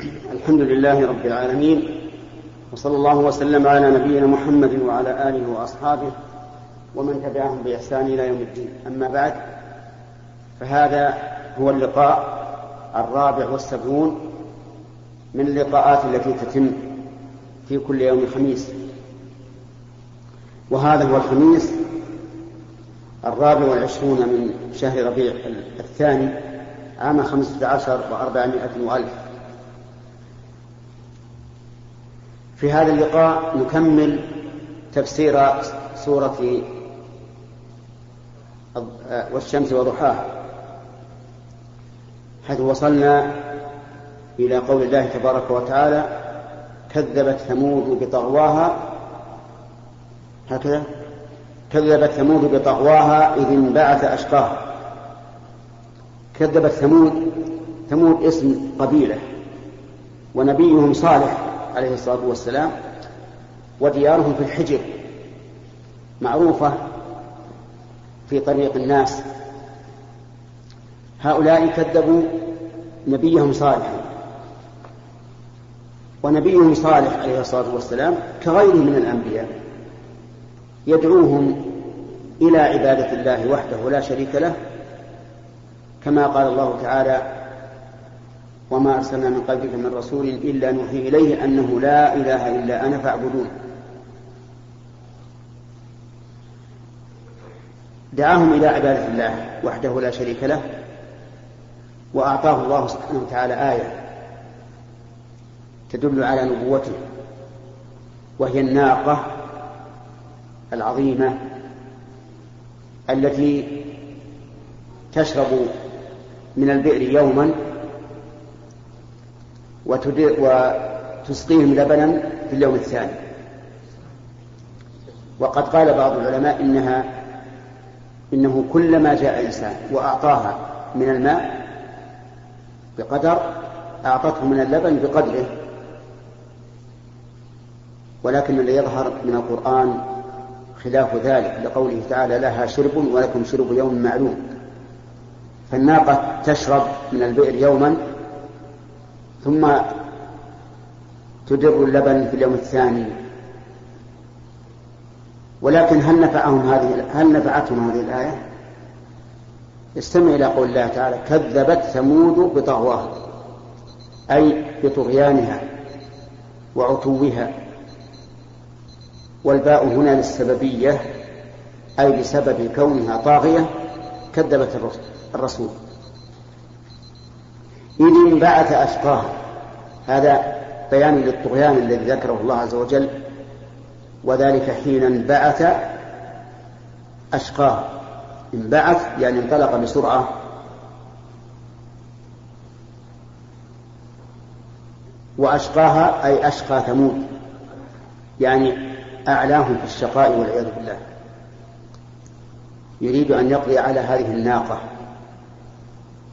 الحمد 0.00 0.60
لله 0.60 1.06
رب 1.06 1.26
العالمين 1.26 1.88
وصلى 2.72 2.96
الله 2.96 3.16
وسلم 3.16 3.66
على 3.66 3.90
نبينا 3.90 4.26
محمد 4.26 4.80
وعلى 4.82 5.28
آله 5.28 5.50
وأصحابه 5.50 6.10
ومن 6.94 7.22
تبعهم 7.22 7.62
بإحسان 7.62 8.06
إلى 8.06 8.28
يوم 8.28 8.36
الدين. 8.36 8.68
أما 8.86 9.08
بعد 9.08 9.34
فهذا 10.60 11.14
هو 11.60 11.70
اللقاء 11.70 12.46
الرابع 12.96 13.48
والسبعون 13.48 14.20
من 15.34 15.46
اللقاءات 15.46 16.04
التي 16.04 16.32
تتم 16.32 16.72
في 17.68 17.78
كل 17.78 18.00
يوم 18.00 18.26
خميس 18.34 18.70
وهذا 20.70 21.04
هو 21.04 21.16
الخميس 21.16 21.72
الرابع 23.24 23.64
والعشرون 23.64 24.18
من 24.18 24.70
شهر 24.74 25.04
ربيع 25.06 25.32
الثاني 25.80 26.28
عام 27.00 27.22
خمسة 27.22 27.66
عشر 27.66 28.00
وأربعمائة 28.12 28.70
وألف. 28.84 29.25
في 32.56 32.72
هذا 32.72 32.92
اللقاء 32.92 33.58
نكمل 33.58 34.20
تفسير 34.92 35.46
سورة 35.96 36.62
والشمس 39.32 39.72
وضحاها 39.72 40.24
حيث 42.48 42.60
وصلنا 42.60 43.34
إلى 44.38 44.58
قول 44.58 44.82
الله 44.82 45.06
تبارك 45.06 45.50
وتعالى 45.50 46.26
كذبت 46.90 47.38
ثمود 47.38 48.00
بطغواها. 48.00 48.76
هكذا. 50.50 50.82
كذبت 51.72 52.10
ثمود 52.10 52.54
بطغواها 52.54 53.34
إذ 53.34 53.46
انبعث 53.46 54.04
أشقاها. 54.04 54.58
كذبت 56.34 56.70
ثمود 56.70 57.32
ثمود 57.90 58.22
اسم 58.22 58.70
قبيلة 58.78 59.18
ونبيهم 60.34 60.92
صالح. 60.92 61.45
عليه 61.76 61.94
الصلاة 61.94 62.24
والسلام 62.24 62.70
وديارهم 63.80 64.34
في 64.34 64.42
الحجر 64.42 64.78
معروفة 66.20 66.72
في 68.30 68.40
طريق 68.40 68.74
الناس. 68.76 69.22
هؤلاء 71.20 71.66
كذبوا 71.66 72.22
نبيهم 73.06 73.52
صالحا. 73.52 74.00
ونبيهم 76.22 76.74
صالح 76.74 77.18
عليه 77.18 77.40
الصلاة 77.40 77.74
والسلام 77.74 78.14
كغيره 78.44 78.74
من 78.74 78.94
الأنبياء. 78.94 79.48
يدعوهم 80.86 81.62
إلى 82.42 82.58
عبادة 82.58 83.12
الله 83.12 83.52
وحده 83.52 83.90
لا 83.90 84.00
شريك 84.00 84.34
له 84.34 84.54
كما 86.04 86.26
قال 86.26 86.46
الله 86.46 86.78
تعالى 86.82 87.35
وما 88.70 88.96
أرسلنا 88.96 89.28
من 89.30 89.40
قبلك 89.40 89.74
من 89.74 89.94
رسول 89.94 90.28
إلا 90.28 90.72
نوحي 90.72 90.98
إليه 91.08 91.44
أنه 91.44 91.80
لا 91.80 92.14
إله 92.14 92.56
إلا 92.56 92.86
أنا 92.86 92.98
فاعبدون. 92.98 93.48
دعاهم 98.12 98.52
إلى 98.52 98.66
عبادة 98.66 99.06
الله 99.06 99.60
وحده 99.64 100.00
لا 100.00 100.10
شريك 100.10 100.44
له 100.44 100.62
وأعطاه 102.14 102.64
الله 102.64 102.86
سبحانه 102.86 103.18
وتعالى 103.18 103.72
آية 103.72 104.06
تدل 105.90 106.24
على 106.24 106.44
نبوته 106.44 106.92
وهي 108.38 108.60
الناقة 108.60 109.26
العظيمة 110.72 111.38
التي 113.10 113.82
تشرب 115.12 115.66
من 116.56 116.70
البئر 116.70 117.02
يوما 117.02 117.54
وتسقيهم 119.86 121.74
لبنا 121.74 122.22
في 122.50 122.56
اليوم 122.56 122.74
الثاني. 122.74 123.12
وقد 125.38 125.68
قال 125.68 125.94
بعض 125.94 126.16
العلماء 126.16 126.60
إنها 126.60 127.04
إنه 128.32 128.64
كلما 128.72 129.14
جاء 129.14 129.46
إنسان 129.46 129.74
وأعطاها 129.92 130.58
من 130.94 131.08
الماء 131.10 131.66
بقدر 132.98 133.40
أعطته 134.04 134.44
من 134.44 134.60
اللبن 134.60 134.98
بقدره. 135.02 135.46
ولكن 138.22 138.60
الذي 138.60 138.76
يظهر 138.76 139.12
من 139.24 139.34
القرآن 139.34 140.00
خلاف 140.84 141.14
ذلك 141.14 141.60
لقوله 141.64 142.02
تعالى 142.10 142.38
لها 142.38 142.66
شرب 142.66 142.96
ولكم 143.12 143.44
شرب 143.44 143.72
يوم 143.72 143.94
معلوم. 143.94 144.36
فالناقة 145.70 146.42
تشرب 146.44 146.82
من 147.12 147.22
البئر 147.22 147.54
يوما 147.54 147.96
ثم 149.46 149.72
تدر 151.46 151.84
اللبن 151.84 152.26
في 152.30 152.36
اليوم 152.36 152.54
الثاني. 152.54 153.06
ولكن 155.62 156.00
هل 156.00 156.20
نفعهم 156.20 156.72
هذه 156.72 157.06
هل 157.12 157.32
نفعتهم 157.32 157.90
هذه 157.90 158.00
الآية؟ 158.00 158.42
استمع 159.98 160.34
إلى 160.34 160.44
قول 160.44 160.68
الله 160.68 160.86
تعالى 160.86 161.18
كذبت 161.28 161.82
ثمود 161.82 162.54
بطغواها 162.54 163.12
أي 164.30 164.64
بطغيانها 164.82 165.60
وعتوها. 166.76 167.52
والباء 169.44 169.84
هنا 169.84 170.10
للسببية 170.10 171.00
أي 172.00 172.20
بسبب 172.20 172.70
كونها 172.76 173.16
طاغية 173.16 173.70
كذبت 174.34 174.80
الرسول. 175.34 175.68
إذ 178.00 178.32
انبعث 178.32 178.72
أشقاها 178.72 179.32
هذا 180.06 180.56
بيان 180.90 181.14
للطغيان 181.20 181.76
الذي 181.76 182.10
ذكره 182.10 182.38
الله 182.40 182.54
عز 182.54 182.74
وجل. 182.74 183.08
وذلك 184.24 184.76
حين 184.84 185.04
انبعث 185.04 185.76
أشقاها 187.34 187.88
انبعث 188.54 189.06
يعني 189.20 189.38
انطلق 189.38 189.76
بسرعة. 189.76 190.28
وأشقاها 195.38 196.26
أي 196.26 196.48
أشقى 196.48 196.82
ثمود. 196.86 197.26
يعني 198.40 198.96
أعلاهم 199.28 199.76
في 199.76 199.84
الشقاء 199.84 200.38
والعياذ 200.38 200.74
بالله. 200.76 200.96
يريد 203.00 203.32
أن 203.32 203.50
يقضي 203.50 203.78
على 203.78 204.00
هذه 204.00 204.32
الناقة. 204.32 204.80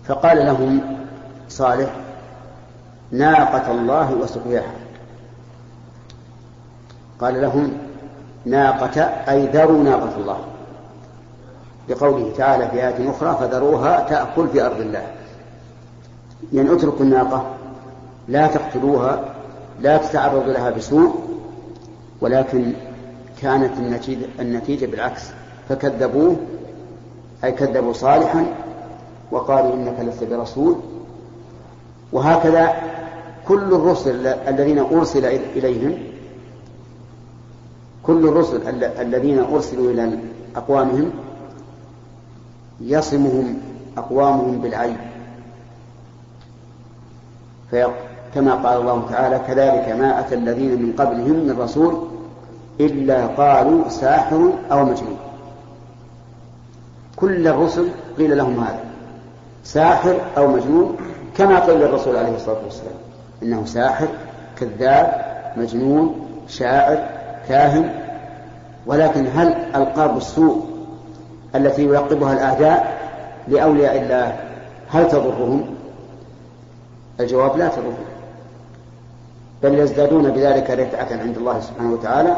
فقال 0.06 0.38
لهم 0.38 1.02
صالح 1.49 1.95
ناقة 3.11 3.71
الله 3.71 4.13
وسقياها. 4.13 4.73
قال 7.19 7.41
لهم 7.41 7.73
ناقة 8.45 9.01
أي 9.01 9.47
ذروا 9.47 9.83
ناقة 9.83 10.17
الله. 10.17 10.37
بقوله 11.89 12.33
تعالى 12.37 12.69
في 12.69 12.87
آية 12.87 13.09
أخرى 13.09 13.37
فذروها 13.39 14.09
تأكل 14.09 14.47
في 14.47 14.65
أرض 14.65 14.79
الله. 14.79 15.07
يعني 16.53 16.73
اتركوا 16.73 17.05
الناقة 17.05 17.45
لا 18.27 18.47
تقتلوها 18.47 19.25
لا 19.81 19.97
تتعرضوا 19.97 20.53
لها 20.53 20.69
بسوء 20.69 21.15
ولكن 22.21 22.73
كانت 23.41 23.77
النتيجة, 23.77 24.25
النتيجة 24.39 24.85
بالعكس. 24.85 25.23
فكذبوه 25.69 26.35
أي 27.43 27.51
كذبوا 27.51 27.93
صالحا 27.93 28.45
وقالوا 29.31 29.73
إنك 29.73 29.99
لست 29.99 30.23
برسول 30.23 30.75
وهكذا 32.13 32.74
كل 33.47 33.74
الرسل 33.74 34.28
الذين 34.28 34.79
أرسل 34.79 35.25
إليهم 35.25 35.97
كل 38.03 38.28
الرسل 38.28 38.84
الذين 39.00 39.40
أرسلوا 39.40 39.91
إلى 39.91 40.19
أقوامهم 40.56 41.12
يصمهم 42.81 43.57
أقوامهم 43.97 44.57
بالعيب 44.62 44.97
كما 48.36 48.54
قال 48.54 48.81
الله 48.81 49.07
تعالى 49.09 49.39
كذلك 49.48 49.89
ما 50.00 50.19
أتى 50.19 50.36
الذين 50.36 50.81
من 50.81 50.94
قبلهم 50.94 51.48
من 51.48 51.56
رسول 51.59 52.07
إلا 52.80 53.27
قالوا 53.27 53.89
ساحر 53.89 54.54
أو 54.71 54.86
مجنون. 54.86 55.18
كل 57.16 57.48
الرسل 57.48 57.89
قيل 58.18 58.38
لهم 58.38 58.59
هذا 58.59 58.83
ساحر 59.63 60.21
أو 60.38 60.48
مجنون 60.48 60.98
كما 61.38 61.59
قيل 61.59 61.80
للرسول 61.80 62.15
عليه 62.15 62.35
الصلاة 62.35 62.63
والسلام 62.63 62.95
إنه 63.44 63.65
ساحر 63.65 64.07
كذاب 64.59 65.25
مجنون 65.57 66.27
شاعر 66.47 67.09
كاهن. 67.50 67.89
ولكن 68.85 69.27
هل 69.35 69.47
ألقاب 69.75 70.18
السوء 70.18 70.65
التي 71.56 71.83
يلقبها 71.83 72.33
الأعداء 72.33 72.97
لأولياء 73.47 74.01
الله 74.01 74.39
هل 74.89 75.07
تضرهم؟ 75.07 75.75
الجواب 77.19 77.57
لا 77.57 77.68
تضرهم 77.68 78.06
بل 79.63 79.80
يزدادون 79.80 80.31
بذلك 80.31 80.69
رفعة 80.69 81.19
عند 81.21 81.38
الله 81.38 81.59
سبحانه 81.59 81.94
وتعالى 81.94 82.38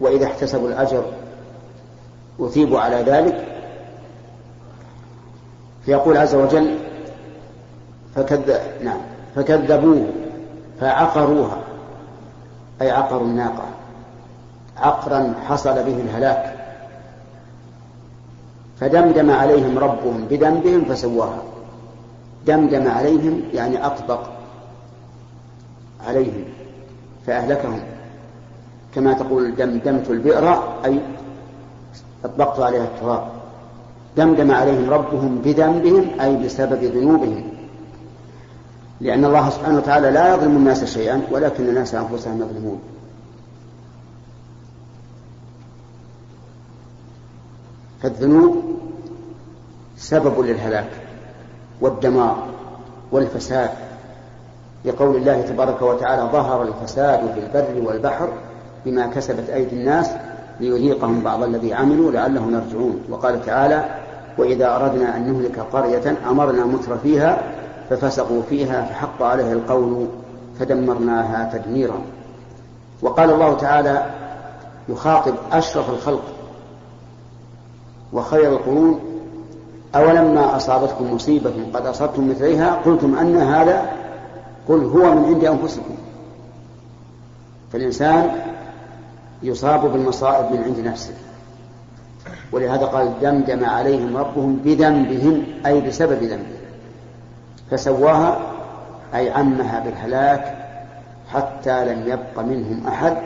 وإذا 0.00 0.26
احتسبوا 0.26 0.68
الأجر 0.68 1.04
أثيبوا 2.40 2.80
على 2.80 2.96
ذلك. 2.96 3.44
فيقول 5.86 6.16
عز 6.16 6.34
وجل 6.34 6.78
فكذب 8.14 8.60
نعم 8.84 9.00
فكذبوه 9.36 10.06
فعقروها 10.80 11.58
أي 12.82 12.90
عقروا 12.90 13.26
الناقة. 13.26 13.64
عقرا 14.76 15.34
حصل 15.48 15.74
به 15.74 16.00
الهلاك. 16.00 16.54
فدمدم 18.80 19.30
عليهم 19.30 19.78
ربهم 19.78 20.26
بذنبهم 20.30 20.84
فسواها. 20.84 21.42
دمدم 22.46 22.88
عليهم 22.90 23.42
يعني 23.52 23.86
أطبق 23.86 24.20
عليهم 26.06 26.44
فأهلكهم. 27.26 27.80
كما 28.94 29.12
تقول 29.12 29.54
دمدمت 29.56 30.10
البئر 30.10 30.62
أي 30.84 31.00
أطبقت 32.24 32.60
عليها 32.60 32.84
التراب. 32.84 33.28
دمدم 34.16 34.50
عليهم 34.50 34.90
ربهم 34.90 35.38
بذنبهم 35.44 36.20
أي 36.20 36.36
بسبب 36.36 36.84
ذنوبهم. 36.84 37.53
لأن 39.00 39.24
الله 39.24 39.50
سبحانه 39.50 39.76
وتعالى 39.78 40.10
لا 40.10 40.34
يظلم 40.34 40.56
الناس 40.56 40.84
شيئا 40.84 41.22
ولكن 41.30 41.68
الناس 41.68 41.94
أنفسهم 41.94 42.40
يظلمون. 42.42 42.80
فالذنوب 48.02 48.64
سبب 49.96 50.40
للهلاك 50.40 50.90
والدمار 51.80 52.46
والفساد. 53.12 53.70
لقول 54.84 55.16
الله 55.16 55.40
تبارك 55.40 55.82
وتعالى 55.82 56.28
ظهر 56.32 56.62
الفساد 56.62 57.32
في 57.34 57.40
البر 57.40 57.88
والبحر 57.88 58.28
بما 58.86 59.06
كسبت 59.06 59.50
أيدي 59.50 59.76
الناس 59.76 60.10
ليذيقهم 60.60 61.20
بعض 61.20 61.42
الذي 61.42 61.74
عملوا 61.74 62.12
لعلهم 62.12 62.54
يرجعون 62.54 63.00
وقال 63.10 63.46
تعالى 63.46 63.84
وإذا 64.38 64.76
أردنا 64.76 65.16
أن 65.16 65.32
نهلك 65.32 65.58
قرية 65.58 66.16
أمرنا 66.30 66.64
متر 66.64 66.98
فيها 66.98 67.42
ففسقوا 67.90 68.42
فيها 68.42 68.84
فحق 68.84 69.22
عليها 69.22 69.52
القول 69.52 70.06
فدمرناها 70.58 71.50
تدميرا. 71.52 72.00
وقال 73.02 73.30
الله 73.30 73.54
تعالى 73.54 74.10
يخاطب 74.88 75.34
أشرف 75.52 75.90
الخلق 75.90 76.24
وخير 78.12 78.52
القرون 78.52 79.00
أولما 79.94 80.56
أصابتكم 80.56 81.14
مصيبة 81.14 81.52
قد 81.74 81.86
أصبتم 81.86 82.30
مثليها 82.30 82.74
قلتم 82.74 83.18
أن 83.18 83.36
هذا 83.36 83.92
قل 84.68 84.84
هو 84.84 85.14
من 85.14 85.24
عند 85.24 85.44
أنفسكم. 85.44 85.94
فالإنسان 87.72 88.30
يصاب 89.42 89.92
بالمصائب 89.92 90.52
من 90.52 90.64
عند 90.64 90.78
نفسه. 90.78 91.14
ولهذا 92.52 92.86
قال 92.86 93.12
دمدم 93.22 93.64
عليهم 93.64 94.16
ربهم 94.16 94.56
بذنبهم 94.56 95.42
أي 95.66 95.80
بسبب 95.80 96.22
ذنبهم. 96.22 96.54
فسواها 97.70 98.38
أي 99.14 99.30
عمها 99.30 99.80
بالهلاك 99.80 100.56
حتى 101.32 101.84
لم 101.84 102.08
يبق 102.08 102.44
منهم 102.44 102.86
أحد 102.88 103.16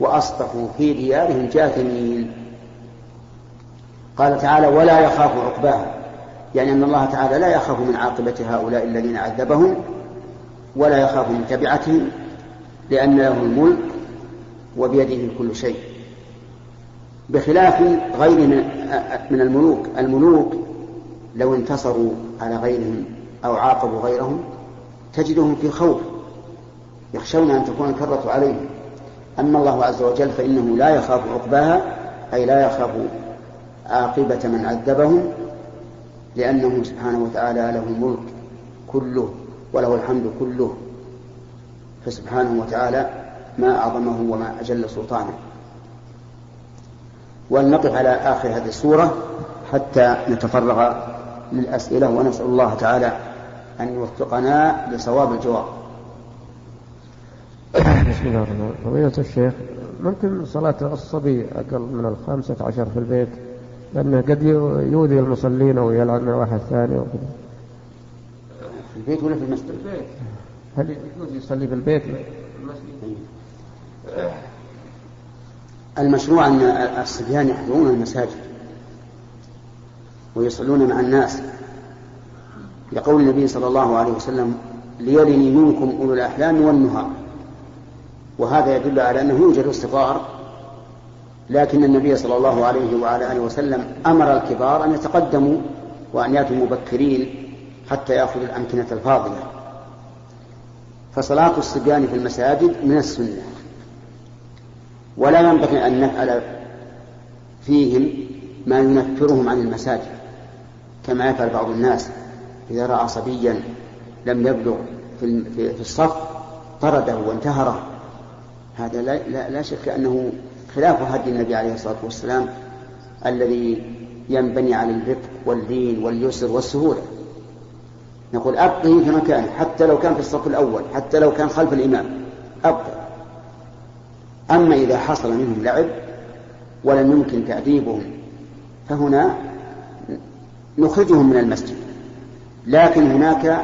وأصبحوا 0.00 0.68
في 0.78 0.92
ديارهم 0.92 1.46
جاثمين. 1.52 2.32
قال 4.16 4.38
تعالى 4.38 4.66
ولا 4.66 5.00
يخاف 5.00 5.30
عقباها. 5.36 5.94
يعني 6.54 6.72
أن 6.72 6.82
الله 6.82 7.04
تعالى 7.04 7.38
لا 7.38 7.48
يخاف 7.48 7.80
من 7.80 7.96
عاقبة 7.96 8.34
هؤلاء 8.50 8.84
الذين 8.84 9.16
عذبهم 9.16 9.74
ولا 10.76 10.98
يخاف 10.98 11.30
من 11.30 11.44
تبعتهم 11.50 12.08
لأن 12.90 13.16
له 13.18 13.42
الملك 13.42 13.78
وبيده 14.76 15.32
كل 15.38 15.56
شيء. 15.56 15.76
بخلاف 17.28 17.80
غير 18.18 18.46
من 19.30 19.40
الملوك 19.40 19.86
الملوك 19.98 20.52
لو 21.36 21.54
انتصروا 21.54 22.12
على 22.40 22.56
غيرهم 22.56 23.04
أو 23.44 23.56
عاقبوا 23.56 24.00
غيرهم 24.00 24.44
تجدهم 25.12 25.56
في 25.56 25.70
خوف 25.70 26.00
يخشون 27.14 27.50
أن 27.50 27.64
تكون 27.64 27.90
الكرة 27.90 28.22
عليهم. 28.26 28.66
أما 29.38 29.58
الله 29.58 29.84
عز 29.84 30.02
وجل 30.02 30.30
فإنه 30.30 30.76
لا 30.76 30.88
يخاف 30.88 31.20
عقباها 31.32 31.82
أي 32.34 32.46
لا 32.46 32.66
يخاف 32.66 32.90
عاقبة 33.86 34.48
من 34.48 34.66
عذبهم 34.66 35.32
لأنه 36.36 36.84
سبحانه 36.84 37.18
وتعالى 37.18 37.60
له 37.60 37.82
الملك 37.88 38.18
كله 38.88 39.28
وله 39.72 39.94
الحمد 39.94 40.32
كله. 40.40 40.74
فسبحانه 42.06 42.62
وتعالى 42.62 43.10
ما 43.58 43.78
أعظمه 43.78 44.32
وما 44.32 44.54
أجل 44.60 44.90
سلطانه. 44.90 45.32
ولنقف 47.50 47.94
على 47.94 48.08
آخر 48.08 48.48
هذه 48.48 48.68
السورة 48.68 49.16
حتى 49.72 50.16
نتفرغ 50.30 51.15
للأسئلة 51.52 52.10
ونسأل 52.10 52.46
الله 52.46 52.74
تعالى 52.74 53.18
أن 53.80 53.94
يوفقنا 53.94 54.86
لصواب 54.92 55.32
الجواب. 55.32 55.64
بسم 58.10 58.26
الله 58.26 58.42
الرحمن 58.42 58.60
الرحيم. 58.60 58.90
فضيلة 58.90 59.12
الشيخ 59.18 59.52
ممكن 60.02 60.44
صلاة 60.44 60.74
الصبي 60.92 61.46
أقل 61.54 61.78
من 61.78 62.04
الخامسة 62.04 62.56
عشر 62.60 62.86
في 62.86 62.98
البيت؟ 62.98 63.28
لأنه 63.94 64.20
قد 64.20 64.42
يؤذي 64.92 65.18
المصلين 65.18 65.78
أو 65.78 65.90
يلعب 65.90 66.22
مع 66.22 66.34
واحد 66.34 66.58
ثاني 66.70 66.98
وكذا. 66.98 67.30
في 68.94 68.96
البيت 68.96 69.22
ولا 69.22 69.34
في 69.34 69.44
المسجد؟ 69.44 69.66
في 69.66 69.72
البيت. 69.72 70.06
هل 70.76 70.90
يجوز 70.90 71.36
يصلي 71.36 71.68
في 71.68 71.74
البيت؟ 71.74 72.02
المسجد 72.62 73.16
المشروع 75.98 76.46
أن 76.46 76.60
الصبيان 77.02 77.48
يحضرون 77.48 77.90
المساجد. 77.90 78.46
ويصلون 80.36 80.88
مع 80.88 81.00
الناس 81.00 81.38
لقول 82.92 83.20
النبي 83.20 83.46
صلى 83.46 83.66
الله 83.66 83.96
عليه 83.96 84.12
وسلم 84.12 84.54
ليلني 85.00 85.50
منكم 85.50 85.96
أولو 86.00 86.14
الأحلام 86.14 86.60
والنهى 86.60 87.04
وهذا 88.38 88.76
يدل 88.76 89.00
على 89.00 89.20
أنه 89.20 89.34
يوجد 89.34 89.64
الصغار 89.64 90.26
لكن 91.50 91.84
النبي 91.84 92.16
صلى 92.16 92.36
الله 92.36 92.64
عليه 92.64 92.96
وعلى 92.96 93.32
آله 93.32 93.40
وسلم 93.40 93.86
أمر 94.06 94.36
الكبار 94.36 94.84
أن 94.84 94.94
يتقدموا 94.94 95.56
وأن 96.12 96.34
يأتوا 96.34 96.56
مبكرين 96.56 97.52
حتى 97.90 98.14
يأخذوا 98.14 98.44
الأمكنة 98.44 98.86
الفاضلة. 98.92 99.38
فصلاة 101.14 101.58
الصبيان 101.58 102.06
في 102.06 102.16
المساجد 102.16 102.74
من 102.84 102.98
السنة. 102.98 103.42
ولا 105.16 105.40
ينبغي 105.40 105.86
أن 105.86 106.00
نفعل 106.00 106.42
فيهم 107.62 108.08
ما 108.66 108.78
ينفرهم 108.78 109.48
عن 109.48 109.60
المساجد. 109.60 110.16
كما 111.06 111.30
يفعل 111.30 111.50
بعض 111.50 111.70
الناس 111.70 112.08
إذا 112.70 112.86
رأى 112.86 113.08
صبيا 113.08 113.60
لم 114.26 114.46
يبلغ 114.46 114.76
في 115.20 115.80
الصف 115.80 116.16
طرده 116.80 117.18
وانتهره. 117.18 117.82
هذا 118.76 119.02
لا, 119.02 119.28
لا, 119.28 119.50
لا 119.50 119.62
شك 119.62 119.88
أنه 119.88 120.32
خلاف 120.74 121.02
هدي 121.02 121.30
النبي 121.30 121.54
عليه 121.54 121.74
الصلاة 121.74 121.96
والسلام 122.04 122.46
الذي 123.26 123.82
ينبني 124.28 124.74
على 124.74 124.90
الرفق 124.90 125.30
واللين 125.46 126.04
واليسر 126.04 126.50
والسهولة. 126.50 127.02
نقول 128.34 128.56
أبقه 128.56 129.04
في 129.04 129.10
مكانه 129.10 129.50
حتى 129.50 129.86
لو 129.86 129.98
كان 129.98 130.14
في 130.14 130.20
الصف 130.20 130.46
الأول 130.46 130.82
حتى 130.94 131.18
لو 131.18 131.32
كان 131.32 131.48
خلف 131.48 131.72
الإمام 131.72 132.04
أبقه. 132.64 133.06
أما 134.50 134.74
إذا 134.74 134.98
حصل 134.98 135.32
منهم 135.32 135.62
لعب 135.62 135.86
ولم 136.84 137.12
يمكن 137.12 137.44
تأديبهم 137.44 138.02
فهنا 138.88 139.36
نخرجهم 140.78 141.30
من 141.30 141.36
المسجد. 141.36 141.76
لكن 142.66 143.10
هناك 143.10 143.62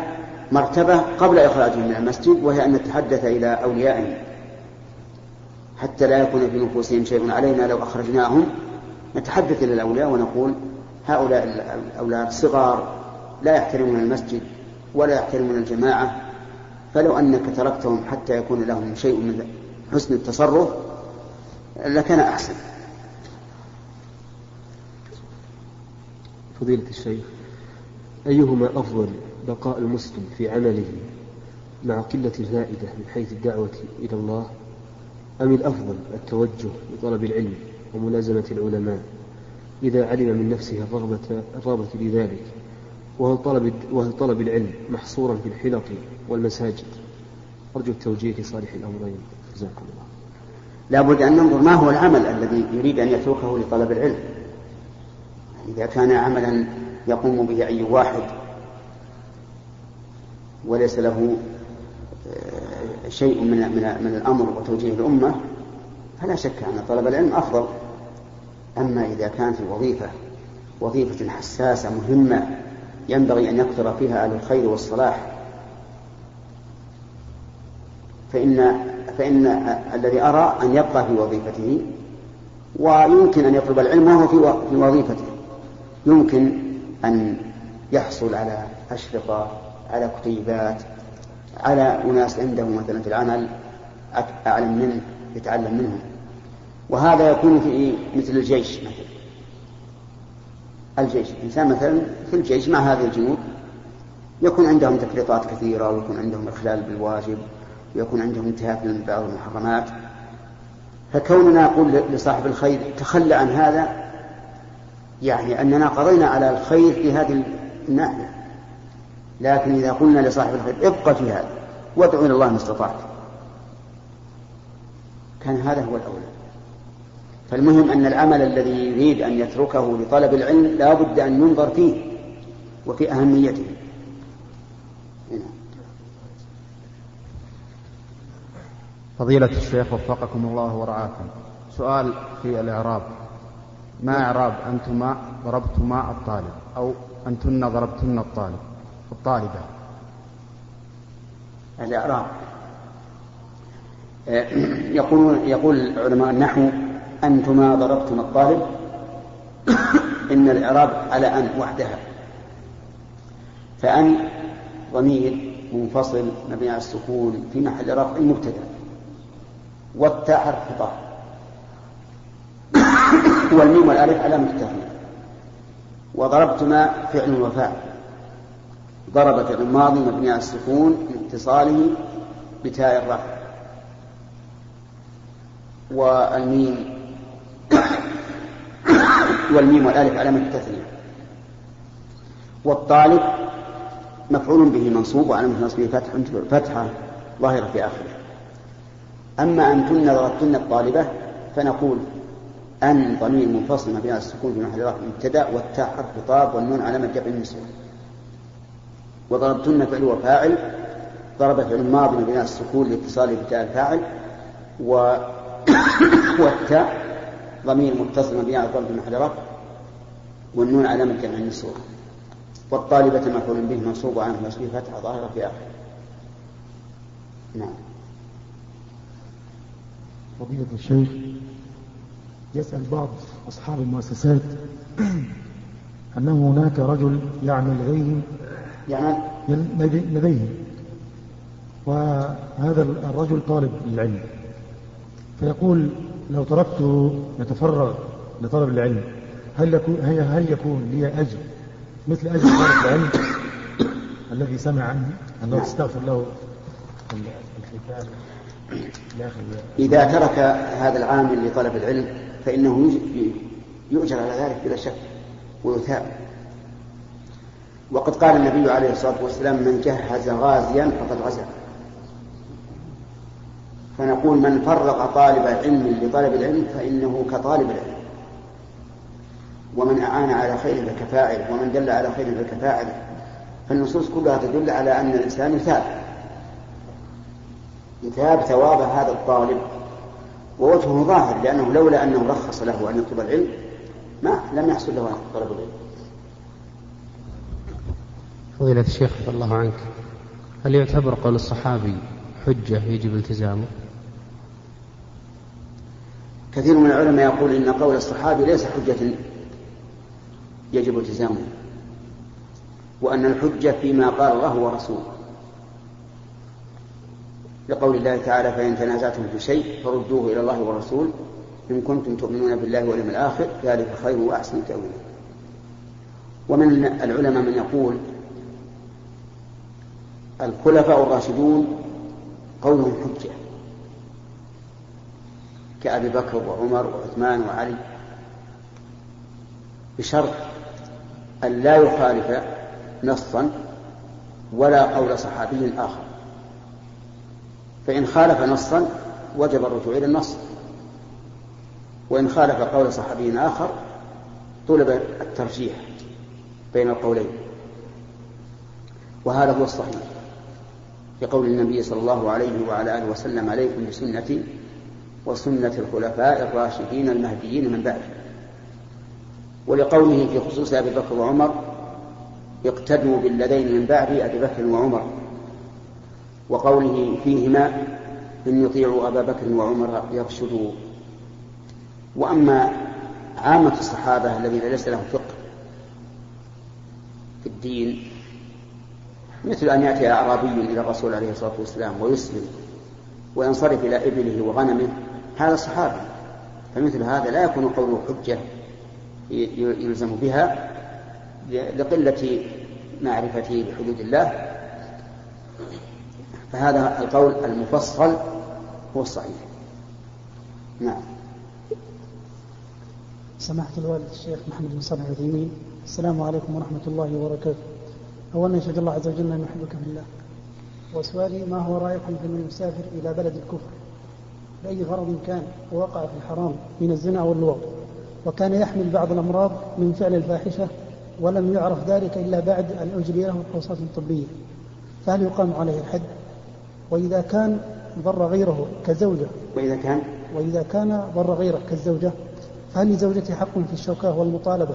مرتبة 0.52 0.96
قبل 0.96 1.38
إخراجهم 1.38 1.88
من 1.88 1.96
المسجد 1.96 2.44
وهي 2.44 2.64
أن 2.64 2.72
نتحدث 2.72 3.24
إلى 3.24 3.46
أوليائهم. 3.46 4.14
حتى 5.76 6.06
لا 6.06 6.18
يكون 6.18 6.50
في 6.50 6.58
نفوسهم 6.58 7.04
شيء 7.04 7.30
علينا 7.30 7.62
لو 7.66 7.78
أخرجناهم. 7.78 8.46
نتحدث 9.16 9.62
إلى 9.62 9.74
الأولياء 9.74 10.08
ونقول 10.08 10.54
هؤلاء 11.06 11.44
الأولاد 11.94 12.30
صغار 12.30 12.94
لا 13.42 13.56
يحترمون 13.56 13.96
المسجد 13.96 14.40
ولا 14.94 15.14
يحترمون 15.14 15.56
الجماعة. 15.56 16.16
فلو 16.94 17.18
أنك 17.18 17.56
تركتهم 17.56 18.04
حتى 18.10 18.36
يكون 18.36 18.62
لهم 18.62 18.94
شيء 18.94 19.16
من 19.16 19.46
حسن 19.92 20.14
التصرف 20.14 20.68
لكان 21.86 22.20
أحسن. 22.20 22.54
فضيلة 26.62 26.88
الشيخ 26.90 27.24
أيهما 28.26 28.66
أفضل 28.66 29.08
بقاء 29.48 29.78
المسلم 29.78 30.24
في 30.38 30.48
عمله 30.48 30.84
مع 31.84 32.00
قلة 32.00 32.32
الفائدة 32.40 32.88
من 32.98 33.04
حيث 33.14 33.32
الدعوة 33.32 33.70
إلى 33.98 34.12
الله 34.12 34.46
أم 35.40 35.54
الأفضل 35.54 35.94
التوجه 36.14 36.68
لطلب 36.92 37.24
العلم 37.24 37.54
وملازمة 37.94 38.44
العلماء 38.50 39.02
إذا 39.82 40.06
علم 40.06 40.38
من 40.38 40.48
نفسه 40.50 40.82
الرغبة, 40.82 41.42
الرغبة 41.56 41.88
لذلك 41.94 42.44
وهل 43.18 43.38
طلب, 43.42 43.72
وهل 43.92 44.12
طلب 44.12 44.40
العلم 44.40 44.70
محصورا 44.90 45.36
في 45.42 45.48
الحلق 45.48 45.84
والمساجد؟ 46.28 46.86
أرجو 47.76 47.92
التوجيه 47.92 48.34
لصالح 48.38 48.72
الأمرين. 48.72 49.18
جزاكم 49.56 49.82
الله. 49.92 50.06
لا 50.90 51.02
بد 51.02 51.22
أن 51.22 51.36
ننظر 51.36 51.62
ما 51.62 51.74
هو 51.74 51.90
العمل 51.90 52.26
الذي 52.26 52.64
يريد 52.72 52.98
أن 52.98 53.08
يتركه 53.08 53.58
لطلب 53.58 53.92
العلم. 53.92 54.41
إذا 55.68 55.86
كان 55.86 56.12
عملا 56.12 56.64
يقوم 57.08 57.46
به 57.46 57.66
أي 57.66 57.82
واحد 57.82 58.22
وليس 60.66 60.98
له 60.98 61.36
آه، 62.32 63.08
شيء 63.08 63.40
من 63.40 63.58
من 63.58 64.04
من 64.04 64.14
الأمر 64.14 64.58
وتوجيه 64.58 64.92
الأمة 64.92 65.34
فلا 66.20 66.34
شك 66.36 66.62
أن 66.62 66.84
طلب 66.88 67.06
العلم 67.06 67.32
أفضل. 67.32 67.66
أما 68.78 69.06
إذا 69.06 69.28
كانت 69.28 69.60
الوظيفة 69.60 70.10
وظيفة 70.80 71.28
حساسة 71.28 71.90
مهمة 71.90 72.46
ينبغي 73.08 73.50
أن 73.50 73.56
يقدر 73.56 73.94
فيها 73.98 74.24
أهل 74.24 74.32
الخير 74.32 74.68
والصلاح 74.68 75.32
فإن 78.32 78.78
فإن 79.18 79.46
الذي 79.94 80.22
أرى 80.22 80.58
أن 80.62 80.76
يبقى 80.76 81.06
في 81.06 81.12
وظيفته 81.12 81.80
ويمكن 82.78 83.44
أن 83.44 83.54
يطلب 83.54 83.78
العلم 83.78 84.06
وهو 84.06 84.28
في 84.70 84.76
وظيفته. 84.76 85.31
يمكن 86.06 86.52
أن 87.04 87.36
يحصل 87.92 88.34
على 88.34 88.64
أشرطة 88.90 89.50
على 89.90 90.10
كتيبات 90.20 90.82
على 91.60 92.02
أناس 92.04 92.38
عنده 92.38 92.64
مثلا 92.64 93.02
في 93.02 93.06
العمل 93.06 93.48
أعلم 94.46 94.78
منه 94.78 95.00
يتعلم 95.36 95.74
منهم. 95.74 95.98
وهذا 96.90 97.30
يكون 97.30 97.60
في 97.60 97.94
مثل 98.16 98.32
الجيش 98.32 98.78
مثلا. 98.78 99.12
الجيش 100.98 101.30
الإنسان 101.30 101.68
مثلا 101.68 102.00
في 102.30 102.36
الجيش 102.36 102.68
مع 102.68 102.78
هذه 102.78 103.04
الجنود 103.04 103.38
يكون 104.42 104.66
عندهم 104.66 104.96
تفريطات 104.96 105.44
كثيرة 105.50 105.90
ويكون 105.90 106.18
عندهم 106.18 106.48
إخلال 106.48 106.82
بالواجب 106.82 107.38
ويكون 107.96 108.20
عندهم 108.20 108.46
انتهاك 108.46 108.84
من 108.84 109.04
بعض 109.06 109.22
المحرمات. 109.22 109.84
فكوننا 111.12 111.62
نقول 111.62 111.92
لصاحب 112.12 112.46
الخير 112.46 112.80
تخلى 112.98 113.34
عن 113.34 113.48
هذا 113.48 114.01
يعني 115.22 115.60
أننا 115.60 115.88
قضينا 115.88 116.26
على 116.26 116.50
الخير 116.50 116.92
في 116.92 117.12
هذه 117.12 117.42
الناحية. 117.88 118.30
لكن 119.40 119.74
إذا 119.74 119.92
قلنا 119.92 120.28
لصاحب 120.28 120.54
الخير 120.54 120.74
ابقى 120.82 121.14
في 121.14 121.30
هذا 121.30 121.48
وادعو 121.96 122.26
إلى 122.26 122.34
الله 122.34 122.50
ما 122.50 122.56
استطعت. 122.56 122.94
كان 125.40 125.56
هذا 125.56 125.84
هو 125.84 125.96
الأولى. 125.96 126.26
فالمهم 127.50 127.90
أن 127.90 128.06
العمل 128.06 128.42
الذي 128.42 128.86
يريد 128.86 129.22
أن 129.22 129.32
يتركه 129.32 129.98
لطلب 129.98 130.34
العلم 130.34 130.66
لا 130.66 130.94
بد 130.94 131.20
أن 131.20 131.42
ينظر 131.42 131.70
فيه 131.70 132.12
وفي 132.86 133.12
أهميته. 133.12 133.64
فضيلة 139.18 139.46
الشيخ 139.46 139.92
وفقكم 139.92 140.44
الله 140.44 140.76
ورعاكم. 140.76 141.24
سؤال 141.70 142.14
في 142.42 142.60
الإعراب. 142.60 143.02
ما 144.02 144.24
إعراب 144.24 144.54
أنتما 144.68 145.16
ضربتما 145.44 146.10
الطالب 146.10 146.54
أو 146.76 146.92
أنتن 147.26 147.68
ضربتن 147.68 148.18
الطالب 148.18 148.58
الطالبة. 149.12 149.60
الإعراب. 151.80 152.26
آه، 154.28 154.48
يقولون 154.88 155.38
يقول 155.48 155.98
علماء 155.98 156.30
النحو 156.30 156.68
أنتما 157.24 157.74
ضربتما 157.74 158.22
الطالب. 158.22 158.62
إن 160.30 160.50
الإعراب 160.50 160.90
على 161.10 161.26
أن 161.26 161.48
وحدها. 161.58 161.98
فأن 163.82 164.14
ضمير 164.92 165.52
منفصل 165.72 166.24
مبني 166.50 166.68
على 166.68 166.78
السكون 166.78 167.44
في 167.52 167.60
محل 167.60 167.98
رفع 167.98 168.20
مبتدأ 168.20 168.62
والتاء 169.94 170.38
حرف 170.38 170.74
خطاب 170.74 171.11
والميم 173.52 173.88
والألف 173.88 174.22
علامة 174.22 174.50
التثنية 174.50 174.92
وضربتما 176.14 176.90
فعل 177.12 177.42
وفاعل. 177.42 177.76
ضرب 179.14 179.46
فعل. 179.46 179.64
ماضي 179.66 180.00
مبني 180.00 180.30
على 180.30 180.38
السكون 180.38 181.08
لاتصاله 181.10 181.90
بتاء 182.64 183.02
الرفع 183.02 183.38
والميم. 185.90 187.02
والميم 189.54 189.86
والألف 189.86 190.18
علامة 190.18 190.38
التثنية 190.38 190.86
والطالب 192.64 193.20
مفعول 194.30 194.68
به 194.68 194.90
منصوب 194.90 195.30
وعلامة 195.30 195.64
نصبه 195.64 195.86
فتح 195.86 196.08
فتحة 196.50 196.86
ظاهرة 197.40 197.68
في 197.72 197.84
آخره. 197.86 198.16
أما 199.40 199.72
أنتن 199.72 200.14
ضربتن 200.14 200.54
الطالبة 200.54 201.06
فنقول 201.56 201.98
أن 202.82 203.16
ضمير 203.20 203.48
منفصل 203.48 203.96
على 203.96 204.16
السكون 204.16 204.54
في 204.54 204.60
محل 204.60 204.82
رفع 204.82 204.96
مبتدأ 205.14 205.48
والتاء 205.48 205.94
حرف 205.96 206.06
خطاب 206.16 206.54
والنون 206.54 206.82
علامة 206.82 207.06
جمع 207.06 207.26
النسوة. 207.26 207.60
وضربتن 209.30 209.86
فعل 209.86 210.04
وفاعل. 210.04 210.58
ضرب 211.38 211.60
فعل 211.60 211.90
ماضي 211.90 212.16
مبني 212.16 212.32
على 212.32 212.44
السكون 212.44 212.90
لاتصاله 212.90 213.42
بتاء 213.46 213.62
الفاعل. 213.62 214.00
و... 214.80 215.16
والتاء 216.38 217.02
ضمير 217.66 217.94
متصل 217.94 218.36
مبني 218.36 218.56
على 218.56 218.68
ضرب 218.74 218.92
محل 218.92 219.14
رفع 219.14 219.42
والنون 220.54 220.86
علامة 220.86 221.22
جمع 221.22 221.34
النسوة. 221.34 221.74
والطالبة 222.70 223.20
مفعول 223.20 223.66
به 223.66 223.76
منصوب 223.76 224.18
عنه 224.18 224.36
نصبه 224.46 224.68
فتحة 224.72 225.00
ظاهرة 225.00 225.30
في 225.34 225.46
آخره. 225.46 225.66
نعم. 227.54 227.74
فضيلة 230.40 230.66
الشيخ 230.74 231.08
يسأل 232.54 232.82
بعض 232.92 233.08
أصحاب 233.48 233.80
المؤسسات 233.80 234.42
أنه 236.18 236.50
هناك 236.50 236.78
رجل 236.78 237.18
يعمل 237.44 237.76
لديهم 237.80 238.22
يعمل 238.88 239.66
لديهم 240.14 240.48
وهذا 241.86 242.82
الرجل 242.82 243.40
طالب 243.48 243.70
للعلم 243.86 244.20
فيقول 245.40 245.88
لو 246.30 246.44
تركته 246.44 247.20
يتفرغ 247.40 247.94
لطلب 248.42 248.68
العلم. 248.68 249.00
هل 249.58 249.74
يكون 249.74 249.96
هل 250.04 250.52
يكون 250.52 250.88
لي 250.92 251.06
أجر؟ 251.06 251.38
مثل 252.08 252.28
أجر 252.28 252.48
طالب 252.48 252.84
العلم 252.84 253.08
الذي 254.32 254.58
سمع 254.58 254.82
عنه 254.84 255.10
أنه 255.44 255.58
تستغفر 255.58 256.00
له 256.00 256.26
الختان 257.12 258.06
إذا 259.78 260.04
ترك 260.04 260.38
هذا 260.78 260.98
العامل 260.98 261.46
لطلب 261.46 261.76
العلم 261.76 262.06
فإنه 262.44 262.92
يؤجر 263.90 264.18
على 264.18 264.32
ذلك 264.32 264.56
بلا 264.64 264.76
شك 264.76 264.94
ويثاب. 265.64 266.06
وقد 267.92 268.16
قال 268.16 268.36
النبي 268.36 268.70
عليه 268.70 268.92
الصلاة 268.92 269.22
والسلام 269.22 269.56
من 269.56 269.80
جهز 269.84 270.28
غازيا 270.28 270.90
فقد 271.00 271.22
غزا. 271.22 271.44
فنقول 273.98 274.38
من 274.38 274.62
فرق 274.66 275.14
طالب 275.14 275.46
علم 275.46 275.98
لطلب 276.02 276.34
العلم 276.34 276.66
فإنه 276.74 277.24
كطالب 277.30 277.70
العلم. 277.70 278.02
ومن 279.76 280.02
أعان 280.02 280.30
على 280.30 280.58
خير 280.58 280.86
فكفاعل. 280.86 281.46
ومن 281.50 281.72
دل 281.72 281.90
على 281.90 282.10
خير 282.16 282.44
فكفاعل. 282.44 282.86
فالنصوص 283.68 284.08
كلها 284.08 284.38
تدل 284.38 284.70
على 284.70 285.00
أن 285.00 285.10
الإنسان 285.10 285.56
يثاب. 285.56 286.01
يثاب 288.02 288.40
ثواب 288.40 288.80
هذا 288.80 289.12
الطالب 289.12 289.58
ووجهه 290.58 291.04
ظاهر 291.04 291.42
لأنه 291.42 291.72
لولا 291.72 292.04
أنه 292.04 292.28
رخص 292.28 292.62
له 292.62 292.90
أن 292.90 292.98
يطلب 292.98 293.20
العلم 293.20 293.48
ما 294.22 294.40
لم 294.54 294.68
يحصل 294.68 294.94
له 294.94 295.16
طلب 295.34 295.52
العلم. 295.52 295.70
فضيلة 298.60 298.80
الشيخ 298.80 299.10
رضي 299.20 299.30
الله 299.30 299.54
عنك. 299.54 299.72
هل 300.64 300.74
يعتبر 300.74 301.14
قول 301.14 301.34
الصحابي 301.34 301.96
حجة 302.46 302.84
يجب 302.84 303.14
التزامه؟ 303.14 303.64
كثير 306.52 306.78
من 306.78 306.86
العلماء 306.86 307.34
يقول 307.34 307.54
إن 307.54 307.72
قول 307.72 307.96
الصحابي 307.96 308.44
ليس 308.44 308.64
حجة 308.64 309.14
يجب 310.72 310.98
التزامه 310.98 311.46
وأن 313.02 313.24
الحجة 313.24 313.74
فيما 313.82 314.08
قال 314.08 314.32
الله 314.32 314.56
ورسوله. 314.56 315.12
لقول 317.68 317.96
الله 317.96 318.16
تعالى 318.16 318.52
فإن 318.52 318.78
تنازعتم 318.78 319.22
في 319.32 319.40
شيء 319.40 319.84
فردوه 319.84 320.32
إلى 320.32 320.40
الله 320.40 320.60
والرسول. 320.60 321.10
إن 321.70 321.80
كنتم 321.80 322.16
تؤمنون 322.16 322.56
بالله 322.56 322.84
واليوم 322.84 323.08
الآخر 323.08 323.46
ذلك 323.64 323.94
خير 324.04 324.18
وأحسن 324.18 324.64
تأويلا 324.68 325.02
ومن 326.48 326.84
العلماء 326.84 327.42
من 327.42 327.52
يقول 327.52 327.96
الخلفاء 330.40 331.02
الراشدون 331.02 331.82
قولهم 332.62 332.94
حجة. 333.04 333.30
كأبي 335.82 336.08
بكر 336.08 336.36
وعمر 336.36 336.86
وعثمان 336.86 337.40
وعلي. 337.48 337.76
بشرط 339.98 340.30
أن 341.44 341.60
لا 341.60 341.76
يخالف 341.76 342.42
نصا 343.04 343.50
ولا 344.56 344.96
قول 344.96 345.18
صحابي 345.18 345.72
آخر. 345.78 346.11
فإن 347.86 348.06
خالف 348.06 348.40
نصا 348.40 348.88
وجب 349.38 349.64
الرجوع 349.64 349.96
إلى 349.96 350.06
النص. 350.06 350.36
وإن 352.10 352.28
خالف 352.28 352.56
قول 352.56 352.92
صحابي 352.92 353.38
آخر 353.38 353.70
طلب 354.68 355.00
الترجيح 355.20 355.72
بين 356.74 356.90
القولين. 356.90 357.26
وهذا 359.24 359.52
هو 359.52 359.64
الصحيح 359.64 360.02
لقول 361.22 361.46
النبي 361.46 361.82
صلى 361.82 362.00
الله 362.00 362.30
عليه 362.30 362.68
وعلى 362.68 362.98
آله 362.98 363.10
وسلم 363.10 363.50
عليكم 363.50 363.86
بسنتي 363.88 364.42
وسنة 365.26 365.74
الخلفاء 365.78 366.42
الراشدين 366.42 367.08
المهديين 367.08 367.72
من 367.72 367.82
بعد. 367.82 368.00
ولقوله 369.66 370.26
في 370.26 370.40
خصوص 370.40 370.72
أبي 370.72 370.90
بكر 370.90 371.14
وعمر 371.14 371.54
اقتدوا 372.66 373.16
بالذين 373.16 373.72
من 373.72 373.86
بعد 373.86 374.12
أبي 374.12 374.38
بكر 374.38 374.66
وعمر. 374.66 375.21
وقوله 376.48 377.16
فيهما 377.24 377.86
إن 378.46 378.64
يطيعوا 378.64 379.08
أبا 379.08 379.22
بكر 379.22 379.48
وعمر 379.48 380.02
يرشدوا. 380.12 380.70
وأما 382.16 382.72
عامة 383.38 383.78
الصحابة 383.78 384.36
الذين 384.36 384.60
ليس 384.60 384.88
لهم 384.88 385.04
فقه 385.12 385.34
في 387.42 387.48
الدين 387.48 388.10
مثل 389.44 389.70
أن 389.70 389.82
يأتي 389.82 390.10
أعرابي 390.10 390.48
إلى 390.48 390.80
الرسول 390.80 391.14
عليه 391.14 391.30
الصلاة 391.30 391.52
والسلام 391.58 392.00
ويسلم 392.00 392.46
وينصرف 393.36 393.84
إلى 393.84 394.08
إبله 394.08 394.42
وغنمه 394.42 394.88
هذا 395.36 395.56
صحابي. 395.56 396.00
فمثل 396.74 397.02
هذا 397.02 397.30
لا 397.30 397.44
يكون 397.44 397.68
قوله 397.68 398.02
حجة 398.08 398.38
يلزم 399.30 400.16
بها 400.16 400.70
لقلة 401.50 402.46
معرفته 403.02 403.64
بحدود 403.70 404.00
الله. 404.00 404.52
فهذا 406.52 406.98
القول 406.98 407.34
المفصل 407.44 408.16
هو 408.96 409.02
الصحيح. 409.02 409.34
نعم. 410.80 411.00
سماحة 413.38 413.72
الوالد 413.78 414.04
الشيخ 414.12 414.38
محمد 414.48 414.70
بن 414.74 414.80
صالح 414.80 415.04
العثيمين 415.06 415.50
السلام 415.84 416.22
عليكم 416.22 416.56
ورحمة 416.56 416.80
الله 416.86 417.16
وبركاته. 417.16 417.58
أولا 418.34 418.56
يشهد 418.56 418.78
الله 418.78 418.92
عز 418.92 419.08
وجل 419.08 419.32
أن 419.32 419.40
يحبك 419.40 419.68
في 419.68 419.90
الله. 419.90 420.02
وسؤالي 420.94 421.44
ما 421.44 421.58
هو 421.58 421.78
رأيكم 421.78 422.16
في 422.22 422.28
من 422.28 422.46
يسافر 422.48 422.84
إلى 422.92 423.14
بلد 423.14 423.36
الكفر؟ 423.36 423.70
بأي 424.64 424.82
غرض 424.82 425.18
كان 425.26 425.42
ووقع 425.72 426.06
في 426.06 426.12
الحرام 426.22 426.52
من 426.80 426.90
الزنا 426.90 427.22
واللواط؟ 427.22 427.60
وكان 428.26 428.54
يحمل 428.54 428.90
بعض 428.90 429.12
الأمراض 429.12 429.50
من 429.78 429.92
فعل 429.92 430.14
الفاحشة 430.14 430.68
ولم 431.20 431.54
يعرف 431.54 431.88
ذلك 431.88 432.16
إلا 432.16 432.40
بعد 432.40 432.72
أن 432.72 432.90
أجري 432.98 433.24
له 433.24 433.42
فحوصات 433.50 433.78
طبية. 433.96 434.26
فهل 435.06 435.22
يقام 435.22 435.52
عليه 435.52 435.80
الحد؟ 435.80 436.02
وإذا 436.92 437.20
كان 437.20 437.60
ضر 438.04 438.26
غيره 438.26 438.66
كزوجة. 438.86 439.26
وإذا 439.56 439.76
كان؟ 439.76 440.02
وإذا 440.34 440.62
كان 440.62 441.04
ضر 441.14 441.34
غيره 441.34 441.60
كالزوجة 441.70 442.12
فهل 442.74 442.92
لزوجته 442.92 443.34
حق 443.34 443.52
في 443.52 443.72
الشوكة 443.72 444.18
والمطالبة 444.18 444.74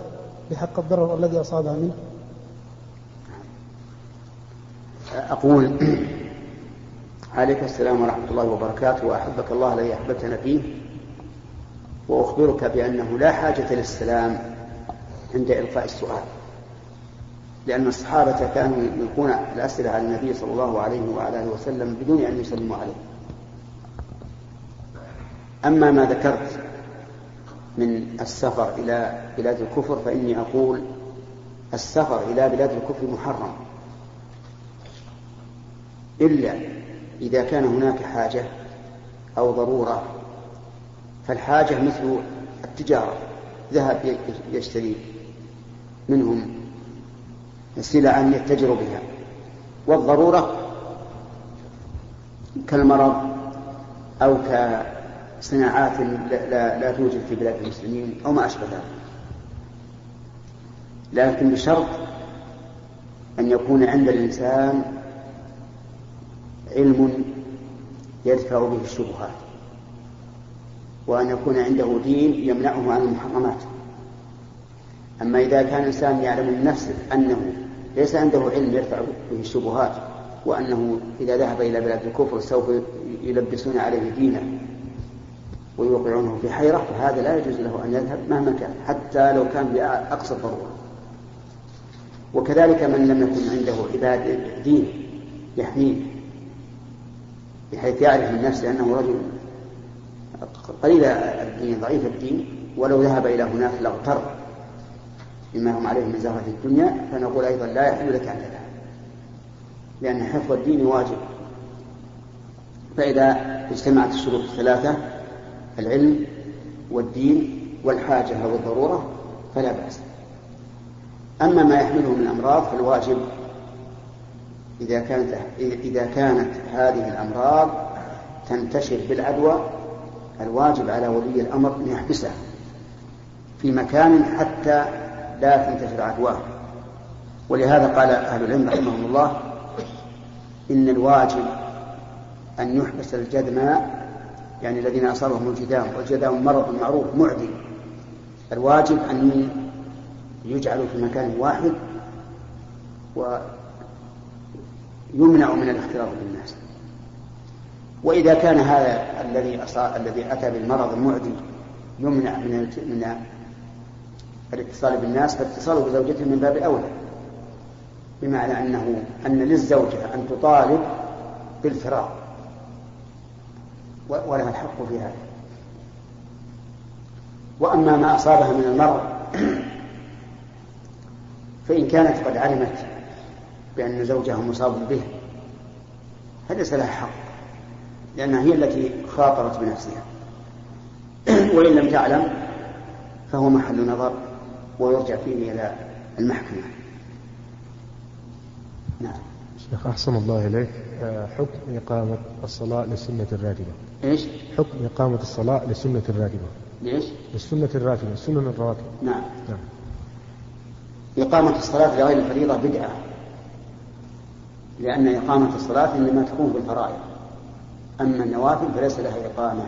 بحق 0.52 0.80
الضرر 0.80 1.16
الذي 1.18 1.42
أصابها 1.42 1.74
منه؟ 1.74 1.94
أقول 5.30 5.78
عليك 7.38 7.64
السلام 7.64 8.02
ورحمة 8.02 8.30
الله 8.32 8.44
وبركاته 8.44 9.08
وأحبك 9.08 9.52
الله 9.52 9.74
الذي 9.74 9.94
أحببتنا 9.94 10.38
فيه 10.38 10.62
وأخبرك 12.08 12.64
بأنه 12.64 13.18
لا 13.18 13.32
حاجة 13.32 13.74
للسلام 13.74 14.40
عند 15.36 15.52
إلقاء 15.52 15.86
السؤال. 15.86 16.24
لأن 17.68 17.88
الصحابة 17.88 18.54
كانوا 18.56 18.78
يلقون 18.78 19.32
الأسئلة 19.56 19.90
على 19.90 20.06
النبي 20.06 20.34
صلى 20.34 20.52
الله 20.52 20.82
عليه 20.82 21.02
وعلى 21.02 21.44
آله 21.44 21.52
وسلم 21.52 21.98
بدون 22.02 22.22
أن 22.22 22.40
يسلموا 22.40 22.78
عليه. 22.78 22.94
أما 25.66 25.92
ما 25.92 26.06
ذكرت 26.06 26.60
من 27.78 28.18
السفر 28.22 28.76
إلى 28.76 29.22
بلاد 29.38 29.62
الكفر 29.62 30.00
فإني 30.06 30.40
أقول 30.40 30.82
السفر 31.74 32.32
إلى 32.32 32.50
بلاد 32.50 32.72
الكفر 32.72 33.08
محرم. 33.14 33.54
إلا 36.22 36.54
إذا 37.22 37.44
كان 37.44 37.66
هناك 37.66 38.04
حاجة 38.04 38.46
أو 39.38 39.52
ضرورة 39.52 40.04
فالحاجة 41.28 41.82
مثل 41.82 42.20
التجارة 42.64 43.14
ذهب 43.74 44.18
يشتري 44.52 44.96
منهم 46.10 46.57
سلعا 47.82 48.32
يتجر 48.36 48.74
بها. 48.74 49.00
والضرورة 49.88 50.56
كالمرض 52.68 53.38
أو 54.22 54.38
كصناعات 54.38 56.00
لا, 56.32 56.80
لا 56.80 56.92
توجد 56.92 57.22
في 57.30 57.36
بلاد 57.36 57.56
المسلمين 57.64 58.16
أو 58.26 58.32
ما 58.32 58.46
أشبه 58.46 58.64
ذلك. 58.64 58.82
لكن 61.14 61.50
بشرط 61.50 61.88
أن 63.40 63.52
يكون 63.52 63.84
عند 63.84 64.10
الإنسان 64.10 64.84
علم 66.76 67.24
يدفع 68.26 68.60
به 68.60 68.80
الشبهات 68.84 69.30
وأن 71.08 71.30
يكون 71.30 71.60
عنده 71.60 72.00
دين 72.04 72.34
يمنعه 72.50 72.92
عن 72.92 73.02
المحرمات. 73.02 73.58
أما 75.22 75.40
إذا 75.40 75.64
كان 75.64 75.82
الإنسان 75.82 76.24
يعلم 76.24 76.48
من 76.48 76.64
نفسه 76.64 76.94
أنه 77.14 77.67
ليس 77.98 78.16
عنده 78.16 78.40
علم 78.40 78.74
يدفع 78.74 78.98
به 79.32 79.40
الشبهات 79.40 79.92
وأنه 80.46 81.00
إذا 81.20 81.38
ذهب 81.38 81.62
إلى 81.62 81.82
بلاد 81.82 82.00
الكفر 82.06 82.40
سوف 82.40 82.70
يلبسون 83.24 83.78
عليه 83.78 84.10
دينه 84.10 84.44
ويوقعونه 85.78 86.38
في 86.42 86.50
حيرة 86.50 86.86
فهذا 86.90 87.22
لا 87.22 87.38
يجوز 87.38 87.60
له 87.60 87.82
أن 87.86 87.94
يذهب 87.94 88.20
مهما 88.30 88.56
كان 88.60 88.74
حتى 88.88 89.34
لو 89.34 89.46
كان 89.54 89.66
بأقصى 89.66 90.34
الضرورة. 90.34 90.72
وكذلك 92.34 92.84
من 92.84 93.08
لم 93.08 93.22
يكن 93.22 93.58
عنده 93.58 93.74
عباد 93.94 94.40
دين 94.64 94.88
يحميه 95.58 95.96
بحيث 97.74 98.02
يعرف 98.02 98.32
من 98.32 98.42
نفسه 98.42 98.72
أنه 98.72 98.96
رجل 98.96 99.16
قليل 100.84 101.06
الدين 101.06 101.80
ضعيف 101.82 102.06
الدين 102.06 102.46
ولو 102.78 103.02
ذهب 103.02 103.26
إلى 103.26 103.44
هناك 103.44 103.72
لاغتر. 103.82 104.37
بما 105.54 105.78
هم 105.78 105.88
عليه 105.88 106.06
من 106.06 106.20
زهرة 106.20 106.44
الدنيا 106.48 107.08
فنقول 107.12 107.46
أيضا 107.46 107.66
لا 107.66 107.88
يحل 107.88 108.14
لك 108.14 108.28
أن 108.28 108.38
تذهب. 108.38 108.68
لأن 110.02 110.24
حفظ 110.24 110.52
الدين 110.52 110.86
واجب. 110.86 111.18
فإذا 112.98 113.38
اجتمعت 113.72 114.14
الشروط 114.14 114.42
الثلاثة 114.42 114.98
العلم 115.80 116.26
والدين 116.92 117.62
والحاجة 117.84 118.44
أو 118.44 118.56
الضرورة 118.56 119.10
فلا 119.56 119.72
بأس. 119.72 120.00
أما 121.42 121.64
ما 121.64 121.76
يحمله 121.76 122.10
من 122.10 122.22
الأمراض 122.22 122.64
فالواجب 122.64 123.18
إذا 124.82 125.00
كانت 125.00 125.34
إذا 125.60 126.06
كانت 126.16 126.50
هذه 126.74 127.08
الأمراض 127.08 127.70
تنتشر 128.50 129.00
بالعدوى 129.10 129.62
الواجب 130.42 130.90
على 130.90 131.08
ولي 131.08 131.42
الأمر 131.42 131.76
أن 131.76 131.92
يحبسها 131.92 132.32
في 133.62 133.72
مكان 133.72 134.24
حتى 134.26 134.86
لا 135.42 135.66
تنتشر 135.66 136.02
عدواه 136.02 136.38
ولهذا 137.50 137.88
قال 137.88 138.10
أهل 138.10 138.44
العلم 138.44 138.70
رحمهم 138.70 139.06
الله 139.06 139.40
إن 140.72 140.90
الواجب 140.90 141.46
أن 142.60 142.78
يحبس 142.78 143.14
الجدماء 143.14 144.08
يعني 144.64 144.80
الذين 144.80 145.08
أصابهم 145.08 145.48
الجدام 145.48 145.88
والجدام 145.98 146.46
مرض 146.46 146.82
معروف 146.82 147.06
معدي. 147.16 147.50
الواجب 148.52 149.00
أن 149.10 149.50
يجعلوا 150.46 150.86
في 150.94 151.02
مكان 151.02 151.36
واحد 151.40 151.72
ويمنع 153.16 153.40
من 155.54 155.70
الاختلاط 155.70 156.08
بالناس. 156.24 156.56
وإذا 158.04 158.34
كان 158.34 158.60
هذا 158.60 159.22
الذي 159.22 159.60
الذي 159.96 160.34
أتى 160.34 160.52
بالمرض 160.52 160.94
المعدي 160.94 161.32
يمنع 162.00 162.38
من 162.38 162.70
من 162.90 163.16
الاتصال 164.54 164.98
بالناس 164.98 165.36
فاتصاله 165.36 165.86
بزوجته 165.86 166.26
من 166.26 166.40
باب 166.40 166.58
أولى. 166.58 166.90
بمعنى 168.22 168.60
أنه 168.60 169.04
أن 169.26 169.40
للزوجة 169.40 170.14
أن 170.14 170.28
تطالب 170.30 170.80
بالفراق 171.64 172.18
ولها 174.10 174.50
الحق 174.50 174.88
في 174.90 175.00
هذا. 175.00 175.16
وأما 177.60 177.98
ما 177.98 178.16
أصابها 178.16 178.54
من 178.54 178.64
المرض 178.64 179.02
فإن 181.68 181.88
كانت 181.88 182.28
قد 182.28 182.38
علمت 182.38 182.78
بأن 183.78 184.06
زوجها 184.06 184.38
مصاب 184.38 184.90
به 184.90 185.02
فليس 186.50 186.74
لها 186.74 186.88
حق 186.88 187.10
لأنها 188.18 188.42
هي 188.42 188.54
التي 188.54 188.92
خاطرت 189.08 189.60
بنفسها. 189.60 190.02
وإن 191.56 191.76
لم 191.76 191.90
تعلم 191.90 192.28
فهو 193.32 193.50
محل 193.50 193.90
نظر. 193.90 194.27
ويرجع 194.80 195.16
فيه 195.16 195.52
إلى 195.52 195.76
المحكمة. 196.20 196.64
نعم. 199.00 199.20
شيخ 199.70 199.88
أحسن 199.88 200.16
الله 200.16 200.48
إليك. 200.48 200.70
آه، 201.02 201.28
حكم 201.28 201.76
إقامة 201.76 202.18
الصلاة 202.44 202.86
للسنة 202.86 203.28
الراتبة. 203.32 203.72
إيش؟ 204.04 204.26
حكم 204.58 204.86
إقامة 204.86 205.22
الصلاة 205.22 205.66
للسنة 205.66 206.02
الراتبة. 206.10 206.48
ليش؟ 206.82 207.06
للسنة 207.34 207.70
الراتبة 207.76 208.14
السنن 208.14 208.38
الرواتب. 208.48 208.84
نعم. 209.02 209.22
نعم. 209.50 209.60
إقامة 211.18 211.58
الصلاة 211.58 212.00
لغير 212.00 212.18
الفريضة 212.18 212.58
بدعة. 212.58 212.90
لأن 214.80 215.08
إقامة 215.08 215.56
الصلاة 215.56 215.96
إنما 215.96 216.24
تكون 216.24 216.52
في 216.52 216.58
الفرائض. 216.58 217.00
أما 218.02 218.24
النوافل 218.24 218.74
فليس 218.74 219.00
لها 219.00 219.26
إقامة. 219.26 219.66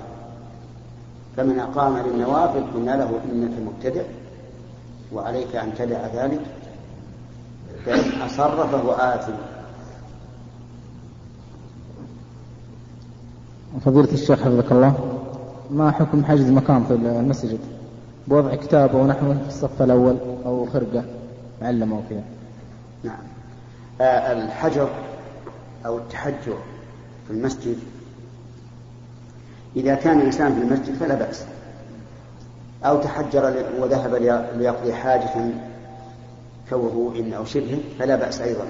فمن 1.38 1.60
أقام 1.60 1.98
للنوافل 1.98 2.64
قلنا 2.74 2.92
له 2.92 3.20
إنك 3.32 3.52
مبتدع. 3.60 4.04
وعليك 5.14 5.56
أن 5.56 5.74
تدع 5.78 6.08
ذلك 6.08 6.42
فإن 7.86 8.22
أصر 8.22 8.68
فهو 8.68 8.92
آثم. 8.92 9.34
فضيلة 13.86 14.14
الشيخ 14.14 14.40
حفظك 14.40 14.72
الله 14.72 14.94
ما 15.72 15.92
حكم 15.92 16.26
حجز 16.26 16.50
مكان 16.50 16.84
في 16.84 16.94
المسجد؟ 16.94 17.60
بوضع 18.28 18.56
كتاب 18.56 18.96
أو 18.96 19.08
نحوه 19.08 19.34
في 19.34 19.48
الصف 19.48 19.82
الأول 19.82 20.18
أو 20.46 20.66
خرقة 20.66 21.04
معلمة 21.62 21.96
أو 21.96 22.02
كذا. 22.10 22.24
نعم. 23.04 23.20
آه 24.02 24.32
الحجر 24.32 24.90
أو 25.86 25.98
التحجر 25.98 26.58
في 27.28 27.34
المسجد 27.34 27.78
إذا 29.76 29.96
كان 29.96 30.20
الإنسان 30.20 30.54
في 30.54 30.62
المسجد 30.62 30.96
فلا 30.96 31.16
بأس. 31.16 31.46
أو 32.86 33.02
تحجر 33.02 33.66
وذهب 33.80 34.16
ليقضي 34.58 34.94
حاجة 34.94 35.52
كوضوء 36.70 37.36
أو 37.38 37.46
شبهه 37.46 37.80
فلا 38.00 38.16
بأس 38.16 38.42
أيضا. 38.42 38.66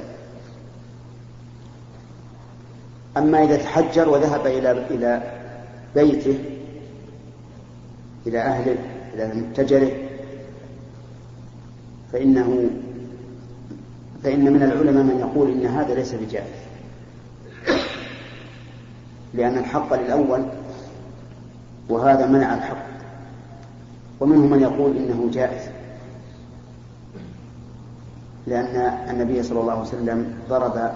أما 3.18 3.44
إذا 3.44 3.58
تحجر 3.58 4.10
وذهب 4.10 4.48
إلى 4.48 4.72
إلى 4.72 5.22
بيته 5.96 6.40
إلى 8.28 8.40
أهله 8.40 8.78
إلى 9.14 9.34
متجره 9.34 9.92
فإنه 12.14 12.70
فإن 14.24 14.54
من 14.54 14.64
العلماء 14.64 15.04
من 15.04 15.20
يقول 15.20 15.52
إن 15.52 15.66
هذا 15.66 15.94
ليس 15.94 16.14
بجائز. 16.14 16.60
لأن 19.34 19.58
الحق 19.58 19.94
للأول 19.94 20.46
وهذا 21.90 22.26
منع 22.26 22.54
الحق. 22.54 22.89
ومنهم 24.20 24.50
من 24.50 24.62
يقول 24.62 24.98
إنه 24.98 25.30
جائز. 25.34 25.70
لأن 28.48 28.76
النبي 29.10 29.44
صلى 29.44 29.62
الله 29.62 29.72
عليه 29.72 29.82
وسلم 29.82 30.34
ضرب 30.50 30.92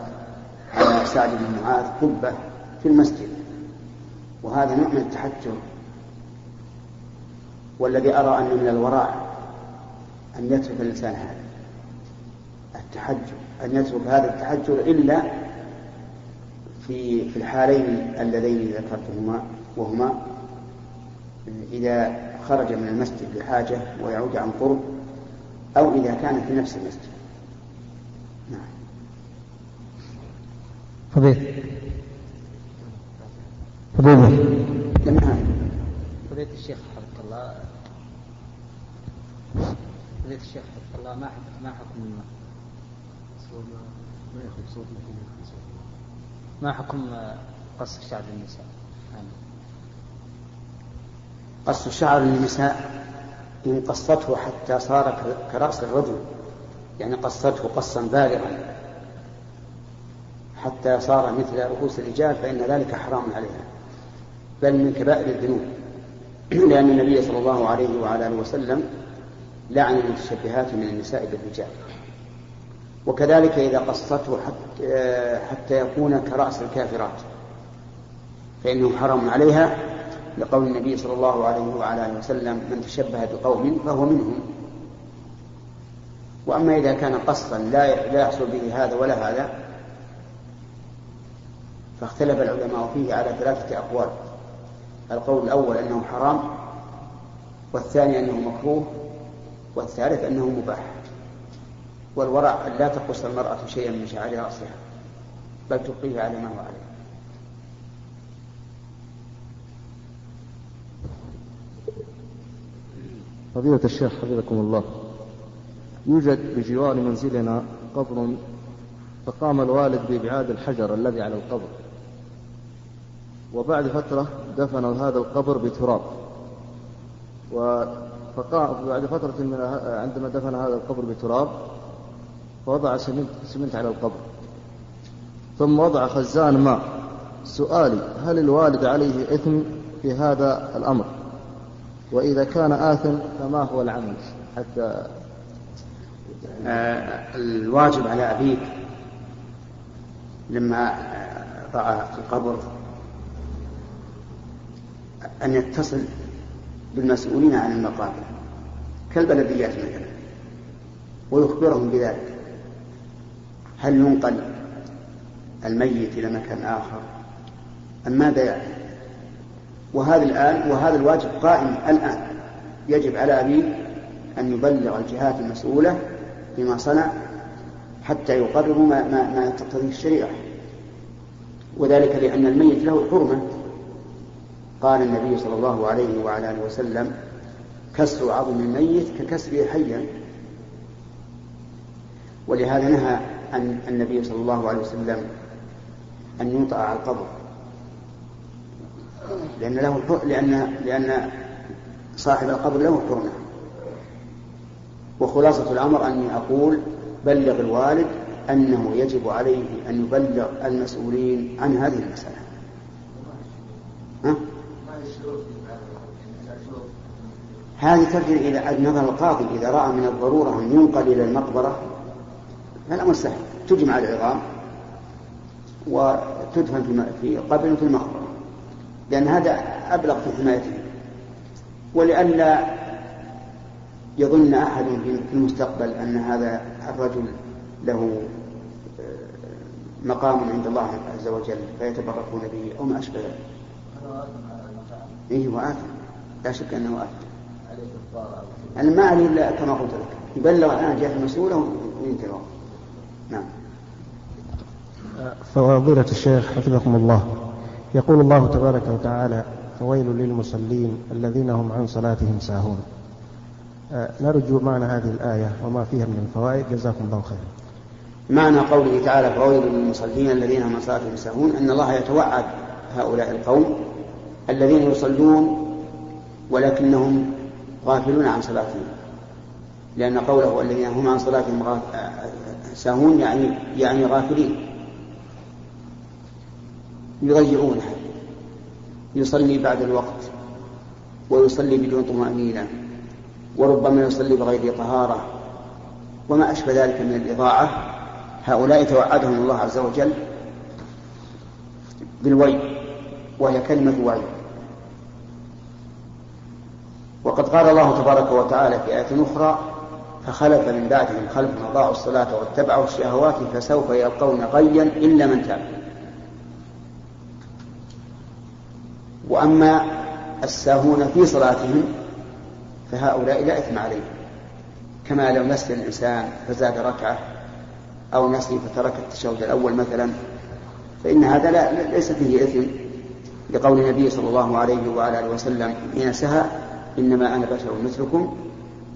على 0.73 1.05
سعد 1.05 1.29
بن 1.29 1.61
معاذ 1.61 1.85
قبة 2.01 2.31
في 2.83 2.89
المسجد 2.89 3.29
وهذا 4.43 4.75
نوع 4.75 4.87
من 4.87 4.97
التحجر. 4.97 5.55
والذي 7.79 8.15
أرى 8.15 8.37
أن 8.37 8.57
من 8.57 8.67
الوراء 8.67 9.35
أن 10.39 10.53
يترك 10.53 10.81
الإنسان 10.81 11.13
هذا 11.13 11.43
التحجر 12.75 13.33
أن 13.63 13.75
يترك 13.75 14.01
هذا 14.07 14.33
التحجر 14.33 14.79
إلا 14.79 15.21
في 16.87 17.29
في 17.29 17.37
الحالين 17.37 18.13
اللذين 18.19 18.71
ذكرتهما 18.71 19.43
وهما 19.77 20.13
إذا 21.71 22.32
خرج 22.49 22.73
من 22.73 22.87
المسجد 22.87 23.37
لحاجة 23.37 23.81
ويعود 24.03 24.35
عن 24.35 24.51
قرب 24.51 24.81
أو 25.77 25.95
إذا 25.95 26.13
كان 26.13 26.41
في 26.47 26.53
نفس 26.53 26.77
المسجد. 26.77 27.13
نعم. 28.51 28.61
فضيل. 31.15 31.63
فضيل. 33.97 34.17
فضيلة 36.31 36.53
الشيخ 36.53 36.77
حفظك 36.77 37.25
الله. 37.25 37.55
فضيلة 40.23 40.41
الشيخ 40.41 40.63
حفظك 40.63 40.99
الله 40.99 41.15
ما 41.15 41.29
ما 41.63 41.69
حكم 41.69 41.99
ما 41.99 42.23
صوت 44.73 44.85
ما 46.61 46.73
حكم 46.73 47.09
قص 47.79 47.97
الشعر 47.97 48.21
للنساء؟ 48.33 48.65
قص 51.67 51.87
الشعر 51.87 52.19
للنساء 52.19 52.91
إن 53.65 53.83
قصته 53.87 54.35
حتى 54.35 54.79
صار 54.79 55.35
كرأس 55.51 55.83
الرجل 55.83 56.15
يعني 56.99 57.15
قصته 57.15 57.69
قصا 57.75 58.01
بالغا. 58.01 58.75
حتى 60.57 60.99
صار 60.99 61.31
مثل 61.31 61.69
رؤوس 61.69 61.99
الرجال 61.99 62.35
فإن 62.35 62.57
ذلك 62.57 62.95
حرام 62.95 63.23
عليها. 63.35 63.63
بل 64.61 64.73
من 64.73 64.93
كبائر 64.93 65.25
الذنوب. 65.25 65.61
لأن 66.71 66.89
النبي 66.89 67.21
صلى 67.21 67.37
الله 67.37 67.69
عليه 67.69 68.01
وعلى 68.01 68.27
آله 68.27 68.35
وسلم 68.35 68.83
لعن 69.69 69.95
المتشبهات 69.95 70.73
من 70.73 70.83
النساء 70.83 71.25
بالرجال. 71.31 71.67
وكذلك 73.05 73.51
إذا 73.51 73.79
قصته 73.79 74.37
حتى, 74.45 75.39
حتى 75.51 75.79
يكون 75.79 76.19
كرأس 76.19 76.61
الكافرات 76.61 77.21
فإنه 78.63 78.97
حرام 78.97 79.29
عليها. 79.29 79.92
لقول 80.37 80.67
النبي 80.67 80.97
صلى 80.97 81.13
الله 81.13 81.45
عليه 81.47 81.75
وعلى 81.75 82.05
آله 82.05 82.19
وسلم 82.19 82.55
من 82.55 82.81
تشبه 82.85 83.25
بقوم 83.25 83.79
فهو 83.85 84.05
منهم. 84.05 84.39
وأما 86.47 86.77
إذا 86.77 86.93
كان 86.93 87.15
قصدا 87.15 87.57
لا 87.57 88.21
يحصل 88.21 88.47
به 88.47 88.83
هذا 88.85 88.95
ولا 88.95 89.29
هذا 89.29 89.49
فاختلف 92.01 92.41
العلماء 92.41 92.91
فيه 92.93 93.13
على 93.13 93.35
ثلاثة 93.39 93.77
أقوال. 93.77 94.09
القول 95.11 95.43
الأول 95.43 95.77
أنه 95.77 96.03
حرام 96.11 96.39
والثاني 97.73 98.19
أنه 98.19 98.49
مكروه 98.49 98.83
والثالث 99.75 100.23
أنه 100.23 100.45
مباح. 100.45 100.83
والورع 102.15 102.67
أن 102.67 102.71
لا 102.79 102.87
تقص 102.87 103.25
المرأة 103.25 103.57
شيئا 103.67 103.91
من 103.91 104.07
شعر 104.07 104.29
رأسها 104.29 104.75
بل 105.69 105.79
تبقيه 105.83 106.21
على 106.21 106.37
ما 106.37 106.47
هو 106.47 106.59
عليه. 106.59 106.92
فضيلة 113.55 113.79
الشيخ 113.85 114.11
حفظكم 114.11 114.55
الله. 114.55 114.83
يوجد 116.07 116.39
بجوار 116.57 116.95
منزلنا 116.95 117.63
قبر 117.95 118.27
فقام 119.25 119.61
الوالد 119.61 120.01
بإبعاد 120.09 120.49
الحجر 120.49 120.93
الذي 120.93 121.21
على 121.21 121.35
القبر. 121.35 121.67
وبعد 123.53 123.87
فترة 123.87 124.27
دفنوا 124.57 124.93
هذا 124.93 125.17
القبر 125.17 125.57
بتراب. 125.57 126.01
فقام 128.35 128.85
بعد 128.87 129.05
فترة 129.05 129.33
من 129.39 129.53
عندما 129.85 130.29
دفن 130.29 130.55
هذا 130.55 130.73
القبر 130.73 131.05
بتراب 131.05 131.47
فوضع 132.65 132.97
سمنت, 132.97 133.29
سمنت 133.45 133.75
على 133.75 133.87
القبر. 133.87 134.19
ثم 135.59 135.79
وضع 135.79 136.07
خزان 136.07 136.57
ماء. 136.57 136.81
سؤالي 137.45 138.01
هل 138.25 138.39
الوالد 138.39 138.85
عليه 138.85 139.35
إثم 139.35 139.59
في 140.01 140.13
هذا 140.13 140.77
الأمر؟ 140.77 141.05
وإذا 142.13 142.43
كان 142.43 142.71
آثم 142.71 143.15
فما 143.39 143.61
هو 143.61 143.81
العمل؟ 143.81 144.13
حتى 144.57 145.07
آه 146.65 147.35
الواجب 147.35 148.07
على 148.07 148.23
أبيك 148.23 148.59
لما 150.49 150.93
رأى 151.73 152.07
القبر 152.17 152.59
أن 155.43 155.53
يتصل 155.53 156.01
بالمسؤولين 156.95 157.55
عن 157.55 157.71
المقابر 157.71 158.23
كالبلديات 159.15 159.71
مثلا 159.71 160.05
ويخبرهم 161.31 161.89
بذلك. 161.89 162.33
هل 163.79 163.95
ينقل 163.95 164.41
الميت 165.65 166.17
إلى 166.17 166.29
مكان 166.29 166.63
آخر؟ 166.63 166.99
أم 168.07 168.11
ماذا 168.11 168.43
يعني 168.43 168.82
وهذا 169.93 170.23
الآن 170.23 170.71
وهذا 170.71 170.95
الواجب 170.95 171.29
قائم 171.41 171.75
الآن. 171.89 172.21
يجب 172.89 173.15
على 173.15 173.41
أبيه 173.41 173.63
أن 174.39 174.53
يبلغ 174.53 174.97
الجهات 174.97 175.39
المسؤولة 175.39 175.99
بما 176.57 176.77
صنع 176.77 177.11
حتى 178.03 178.39
يقرروا 178.39 178.87
ما, 178.87 179.03
ما, 179.03 179.29
ما 179.29 179.49
تقتضيه 179.49 179.89
الشريعة. 179.89 180.29
وذلك 181.77 182.15
لأن 182.15 182.45
الميت 182.45 182.83
له 182.83 183.07
حرمة. 183.11 183.41
قال 184.81 185.01
النبي 185.01 185.37
صلى 185.37 185.53
الله 185.53 185.87
عليه 185.87 186.23
وعلى 186.23 186.51
آله 186.51 186.65
وسلم 186.65 187.11
كسر 187.95 188.31
عظم 188.31 188.59
الميت 188.59 189.07
ككسره 189.19 189.65
حيا. 189.65 190.05
ولهذا 192.47 192.89
نهى 192.89 193.19
عن 193.53 193.79
النبي 193.87 194.23
صلى 194.23 194.35
الله 194.35 194.69
عليه 194.69 194.79
وسلم 194.79 195.17
أن 196.41 196.51
ينطأ 196.51 196.75
على 196.75 196.99
القبر. 196.99 197.25
لأن 199.61 199.73
له 199.73 200.19
لأن 200.25 200.73
لأن 200.85 201.29
صاحب 202.17 202.49
القبر 202.49 202.77
له 202.77 203.01
حرمة 203.09 203.31
وخلاصة 205.19 205.71
الأمر 205.71 206.07
أني 206.07 206.35
أقول 206.35 206.79
بلغ 207.25 207.59
الوالد 207.59 208.07
أنه 208.49 208.91
يجب 208.95 209.29
عليه 209.29 209.63
أن 209.89 210.05
يبلغ 210.05 210.47
المسؤولين 210.65 211.57
عن 211.59 211.77
هذه 211.77 211.99
المسألة. 211.99 212.35
ها؟ 214.25 214.35
هذه 217.77 218.03
ترجع 218.03 218.35
إلى 218.35 218.89
نظر 218.89 219.01
القاضي. 219.01 219.45
إذا 219.59 219.71
رأى 219.71 219.91
من 219.91 220.05
الضرورة 220.05 220.59
أن 220.59 220.71
ينقل 220.71 221.01
إلى 221.01 221.23
المقبرة 221.23 221.79
فالأمر 222.89 223.13
سهل. 223.13 223.37
تجمع 223.69 223.99
العظام 223.99 224.39
وتدفن 225.87 227.05
في 227.21 227.37
قبر 227.37 227.75
في 227.75 227.83
المقبرة. 227.85 228.22
لأن 229.11 229.27
هذا 229.27 229.63
أبلغ 229.89 230.19
في 230.19 230.41
حمايته 230.41 230.73
ولئلا 231.93 232.65
يظن 234.17 234.53
أحد 234.53 234.85
في 234.85 235.33
المستقبل 235.33 235.89
أن 235.89 236.17
هذا 236.17 236.61
الرجل 236.89 237.25
له 237.85 238.21
آه، 238.99 240.07
مقام 240.07 240.49
عند 240.49 240.67
الله 240.67 240.89
عز 241.13 241.27
وجل 241.27 241.57
فيتبركون 241.79 242.41
به 242.41 242.79
أو 242.79 242.85
ما 242.85 242.99
أشبه 242.99 243.19
ذلك. 243.19 243.39
إيه 245.31 245.47
هو 245.47 245.59
آثم 245.59 245.87
لا 246.45 246.51
شك 246.51 246.73
أنه 246.73 246.97
آثم. 246.97 247.27
أنا 248.77 248.95
ما 248.95 249.03
عليه 249.03 249.27
إلا 249.27 249.51
كما 249.51 249.73
قلت 249.73 249.93
لك. 249.93 250.37
يبلغ 250.37 250.73
الآن 250.73 250.99
جهة 250.99 251.15
المسؤولة 251.15 251.55
وينتهي. 252.03 252.25
الوقت. 252.25 252.41
نعم. 253.29 253.43
فضيلة 255.55 256.05
الشيخ 256.11 256.53
حفظكم 256.53 256.95
الله. 256.95 257.42
يقول 257.95 258.21
الله 258.21 258.47
تبارك 258.47 258.81
وتعالى 258.87 259.43
فويل 259.79 260.05
للمصلين 260.05 260.97
الذين 261.11 261.49
هم 261.49 261.71
عن 261.71 261.87
صلاتهم 261.87 262.37
ساهون. 262.39 262.77
آه، 263.93 264.09
نرجو 264.21 264.59
معنى 264.59 264.85
هذه 264.85 265.09
الآية 265.09 265.51
وما 265.65 265.83
فيها 265.83 266.05
من 266.05 266.27
الفوائد. 266.27 266.65
جزاكم 266.71 267.05
الله 267.05 267.21
خيرا. 267.21 267.41
معنى 268.29 268.59
قوله 268.59 269.05
تعالى 269.05 269.33
فويل 269.33 269.63
للمصلين 269.63 270.31
الذين 270.31 270.63
هم 270.63 270.75
عن 270.75 270.81
صلاتهم 270.81 271.15
ساهون 271.15 271.51
أن 271.55 271.71
الله 271.71 271.93
يتوعد 271.93 272.45
هؤلاء 272.97 273.31
القوم 273.31 273.65
الذين 274.49 274.91
يصلون 274.91 275.67
ولكنهم 276.51 277.25
غافلون 277.85 278.25
عن 278.25 278.41
صلاتهم. 278.41 278.83
لأن 279.97 280.17
قوله 280.17 280.61
الذين 280.61 280.87
هم 280.87 281.07
عن 281.07 281.19
صلاتهم 281.19 281.63
غاف- 281.63 281.95
آه، 281.95 282.09
ساهون 282.75 283.19
يعني 283.19 283.49
يعني 283.77 284.05
غافلين. 284.05 284.55
يضيعونها 287.23 287.93
يصلي 289.15 289.57
بعد 289.57 289.81
الوقت 289.81 290.23
ويصلي 291.29 291.77
بدون 291.77 292.03
طمأنينة 292.03 292.67
وربما 293.57 294.03
يصلي 294.03 294.35
بغير 294.35 294.77
طهارة 294.77 295.25
وما 296.29 296.51
أشبه 296.51 296.85
ذلك 296.85 297.01
من 297.01 297.15
الإضاعة. 297.15 297.93
هؤلاء 298.45 298.83
توعدهم 298.83 299.33
الله 299.33 299.57
عز 299.57 299.77
وجل 299.77 300.13
بالويل 302.21 302.59
وهي 303.39 303.61
كلمة 303.61 303.95
ويل 304.03 304.21
وقد 307.23 307.49
قال 307.49 307.69
الله 307.69 308.01
تبارك 308.01 308.31
وتعالى 308.31 308.79
في 308.79 308.95
آية 308.95 309.23
أخرى 309.23 309.59
فخلف 310.27 310.67
من 310.67 310.87
بعدهم 310.89 311.27
خلف 311.35 311.51
أضاعوا 311.71 311.91
الصلاة 311.91 312.27
واتبعوا 312.35 312.83
الشهوات 312.83 313.35
فسوف 313.53 313.89
يلقون 313.89 314.43
غيا 314.43 314.83
إلا 314.83 315.27
من 315.27 315.47
تاب. 315.47 315.82
وأما 319.29 319.85
الساهون 320.43 321.07
في 321.13 321.25
صلاتهم 321.25 321.83
فهؤلاء 322.91 323.45
لا 323.45 323.57
إثم 323.57 323.79
عليهم. 323.79 324.01
كما 325.09 325.31
لو 325.31 325.43
نسي 325.43 325.73
الإنسان 325.73 326.29
فزاد 326.47 326.77
ركعة 326.77 327.17
أو 328.13 328.31
نسي 328.31 328.59
فترك 328.59 328.93
التشهد 328.99 329.43
الأول 329.43 329.73
مثلا 329.73 330.09
فإن 331.03 331.23
هذا 331.23 331.51
لا 331.51 331.91
ليس 331.91 332.11
فيه 332.11 332.43
إثم 332.43 332.59
لقول 333.49 333.79
النبي 333.79 334.09
صلى 334.09 334.27
الله 334.29 334.57
عليه 334.57 334.89
وعلى 334.95 335.19
آله 335.19 335.29
وسلم 335.29 335.73
حين 335.93 336.13
سهى 336.13 336.43
إنما 336.99 337.35
أنا 337.35 337.45
بشر 337.45 337.81
مثلكم 337.85 338.37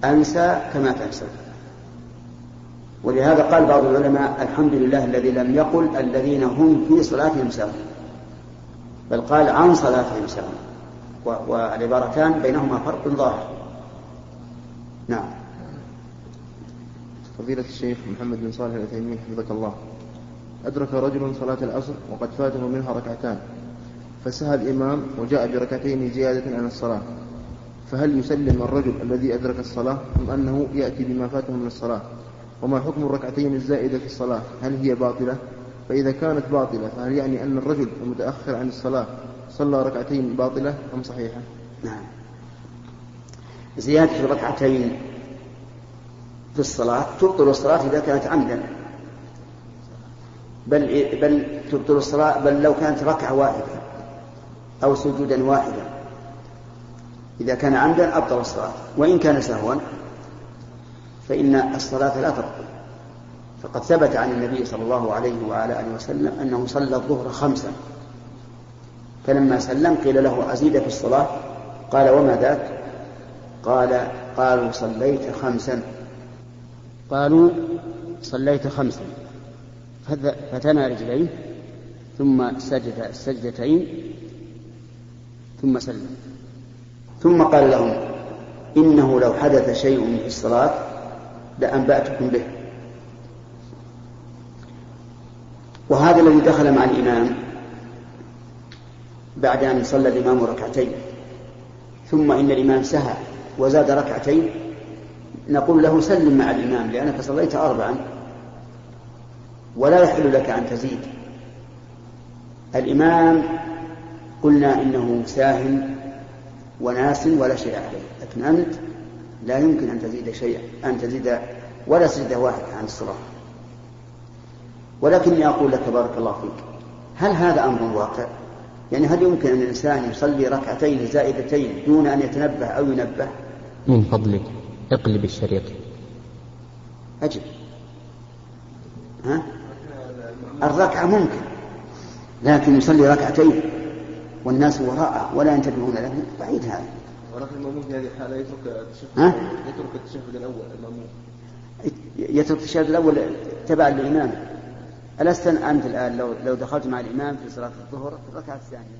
أنسى 0.04 0.58
كما 0.74 0.92
تنسون 0.92 1.28
ولهذا 3.04 3.42
قال 3.42 3.66
بعض 3.66 3.84
العلماء 3.84 4.48
الحمد 4.50 4.74
لله 4.74 5.04
الذي 5.04 5.30
لم 5.30 5.54
يقل 5.54 5.96
الذين 5.96 6.44
هم 6.44 6.84
في 6.88 7.02
صلاتهم 7.02 7.50
ساهون. 7.50 7.72
بل 9.10 9.20
قال 9.20 9.48
عن 9.48 9.74
صلاتهم 9.74 10.26
و- 11.26 11.30
والعبارتان 11.48 12.42
بينهما 12.42 12.78
فرق 12.78 13.08
ظاهر. 13.08 13.48
نعم. 15.08 15.24
فضيلة 17.38 17.64
الشيخ 17.68 17.98
محمد 18.16 18.38
بن 18.40 18.52
صالح 18.52 18.74
العثيمين 18.74 19.18
حفظك 19.18 19.50
الله. 19.50 19.74
أدرك 20.66 20.94
رجل 20.94 21.34
صلاة 21.40 21.58
العصر 21.62 21.92
وقد 22.12 22.28
فاته 22.38 22.68
منها 22.68 22.92
ركعتان. 22.92 23.38
فسهى 24.24 24.54
الإمام 24.54 25.02
وجاء 25.18 25.52
بركعتين 25.52 26.10
زيادة 26.10 26.56
عن 26.56 26.66
الصلاة. 26.66 27.00
فهل 27.90 28.18
يسلم 28.18 28.62
الرجل 28.62 28.94
الذي 29.02 29.34
أدرك 29.34 29.58
الصلاة 29.58 29.98
أم 30.20 30.30
أنه 30.30 30.66
يأتي 30.74 31.04
بما 31.04 31.28
فاته 31.28 31.52
من 31.52 31.66
الصلاة؟ 31.66 32.00
وما 32.62 32.80
حكم 32.80 33.02
الركعتين 33.02 33.54
الزائدة 33.54 33.98
في 33.98 34.06
الصلاة؟ 34.06 34.40
هل 34.62 34.76
هي 34.76 34.94
باطلة؟ 34.94 35.36
فإذا 35.88 36.10
كانت 36.10 36.44
باطلة 36.52 36.88
فهل 36.96 37.12
يعني 37.12 37.42
أن 37.42 37.58
الرجل 37.58 37.88
المتأخر 38.02 38.54
عن 38.54 38.68
الصلاة 38.68 39.06
صلى 39.50 39.82
ركعتين 39.82 40.36
باطلة 40.36 40.74
أم 40.94 41.02
صحيحة؟ 41.02 41.40
نعم. 41.84 42.00
زيادة 43.78 44.20
الركعتين 44.20 44.98
في 46.54 46.60
الصلاة 46.60 47.06
تبطل 47.20 47.48
الصلاة 47.48 47.86
إذا 47.86 48.00
كانت 48.00 48.26
عمدا. 48.26 48.62
بل 50.66 51.08
بل 51.22 51.60
تبطل 51.70 51.96
الصلاة 51.96 52.40
بل 52.40 52.62
لو 52.62 52.74
كانت 52.74 53.02
ركعة 53.02 53.34
واحدة 53.34 53.80
أو 54.84 54.94
سجودا 54.94 55.44
واحدا. 55.44 55.84
إذا 57.40 57.54
كان 57.54 57.74
عمدا 57.74 58.16
أبطل 58.16 58.40
الصلاة 58.40 58.72
وإن 58.96 59.18
كان 59.18 59.40
سهوا 59.40 59.74
فإن 61.28 61.54
الصلاة 61.54 62.20
لا 62.20 62.30
تبطل. 62.30 62.77
فقد 63.62 63.82
ثبت 63.82 64.16
عن 64.16 64.32
النبي 64.32 64.64
صلى 64.64 64.82
الله 64.82 65.12
عليه 65.12 65.46
وعلى 65.48 65.80
آله 65.80 65.94
وسلم 65.94 66.32
أنه 66.40 66.66
صلى 66.66 66.96
الظهر 66.96 67.28
خمسا. 67.28 67.72
فلما 69.26 69.58
سلم 69.58 69.94
قيل 70.04 70.24
له 70.24 70.52
أزيد 70.52 70.78
في 70.78 70.86
الصلاة؟ 70.86 71.26
قال 71.90 72.10
وما 72.10 72.36
ذاك؟ 72.36 72.80
قال 73.62 74.08
قالوا 74.36 74.72
صليت 74.72 75.20
خمسا. 75.42 75.82
قالوا 77.10 77.50
صليت 78.22 78.68
خمسا. 78.68 79.00
فتنى 80.52 80.86
رجليه 80.86 81.26
ثم 82.18 82.58
سجد 82.58 82.94
السجدتين 83.08 84.12
ثم 85.62 85.78
سلم. 85.78 86.16
ثم 87.22 87.42
قال 87.42 87.70
لهم 87.70 87.92
إنه 88.76 89.20
لو 89.20 89.34
حدث 89.34 89.80
شيء 89.82 90.18
في 90.20 90.26
الصلاة 90.26 90.74
لأنبأتكم 91.58 92.28
به. 92.28 92.42
وهذا 95.88 96.20
الذي 96.20 96.40
دخل 96.40 96.74
مع 96.74 96.84
الإمام 96.84 97.34
بعد 99.36 99.64
أن 99.64 99.84
صلى 99.84 100.08
الإمام 100.08 100.44
ركعتين. 100.44 100.92
ثم 102.10 102.32
إن 102.32 102.50
الإمام 102.50 102.82
سهى 102.82 103.14
وزاد 103.58 103.90
ركعتين. 103.90 104.50
نقول 105.48 105.82
له 105.82 106.00
سلم 106.00 106.38
مع 106.38 106.50
الإمام 106.50 106.90
لأنك 106.90 107.20
صليت 107.20 107.54
أربعا. 107.54 107.94
ولا 109.76 110.02
يحل 110.02 110.32
لك 110.32 110.50
أن 110.50 110.70
تزيد. 110.70 110.98
الإمام 112.74 113.42
قلنا 114.42 114.82
إنه 114.82 115.22
ساهن 115.26 115.96
وناس 116.80 117.26
ولا 117.26 117.56
شيء 117.56 117.74
عليه. 117.74 118.04
لكن 118.22 118.44
أنت 118.44 118.74
لا 119.46 119.58
يمكن 119.58 119.90
أن 119.90 120.00
تزيد 120.02 120.30
شيئا 120.30 120.60
أن 120.84 121.00
تزيد 121.00 121.38
ولا 121.86 122.06
سجدة 122.06 122.38
واحدة 122.38 122.76
عن 122.78 122.84
الصلاة. 122.84 123.37
ولكني 125.00 125.46
أقول 125.46 125.72
لك 125.72 125.88
بارك 125.92 126.10
الله 126.18 126.32
فيك 126.32 126.64
هل 127.16 127.30
هذا 127.30 127.64
أمر 127.64 127.82
واقع؟ 127.96 128.26
يعني 128.92 129.06
هل 129.06 129.22
يمكن 129.22 129.48
أن 129.48 129.62
الإنسان 129.62 130.10
يصلي 130.10 130.48
ركعتين 130.48 131.06
زائدتين 131.06 131.82
دون 131.86 132.06
أن 132.06 132.20
يتنبه 132.20 132.66
أو 132.66 132.84
ينبه؟ 132.84 133.28
من 133.86 134.02
فضلك 134.02 134.42
اقلب 134.92 135.24
الشريط 135.24 135.62
أجل 137.22 137.40
ها؟ 139.24 139.42
الركعة 140.62 141.06
ممكن 141.06 141.40
لكن 142.44 142.76
يصلي 142.76 143.08
ركعتين 143.08 143.60
والناس 144.44 144.80
وراءه 144.80 145.36
ولا 145.36 145.54
ينتبهون 145.54 145.94
له 145.94 146.22
بعيد 146.40 146.64
هذا 146.64 146.84
ولكن 147.34 147.56
المأموم 147.56 147.82
في 147.82 147.94
هذه 147.94 148.06
الحالة 148.16 148.36
يترك 148.36 148.58
التشهد 148.66 149.08
ها؟ 149.16 149.34
يترك 149.68 149.94
التشهد 149.94 150.34
الأول 150.34 150.54
المأموم 150.78 151.06
يترك 152.18 152.58
التشهد 152.58 152.88
الأول 152.88 153.16
تبعا 153.68 153.90
للإمام 153.90 154.57
ألست 155.20 155.46
أنت 155.46 155.86
الآن 155.86 156.16
لو 156.16 156.34
لو 156.44 156.54
دخلت 156.54 156.86
مع 156.86 157.00
الإمام 157.00 157.36
في 157.36 157.50
صلاة 157.50 157.72
الظهر 157.92 158.10
في 158.10 158.32
الركعة 158.32 158.54
الثانية؟ 158.56 158.98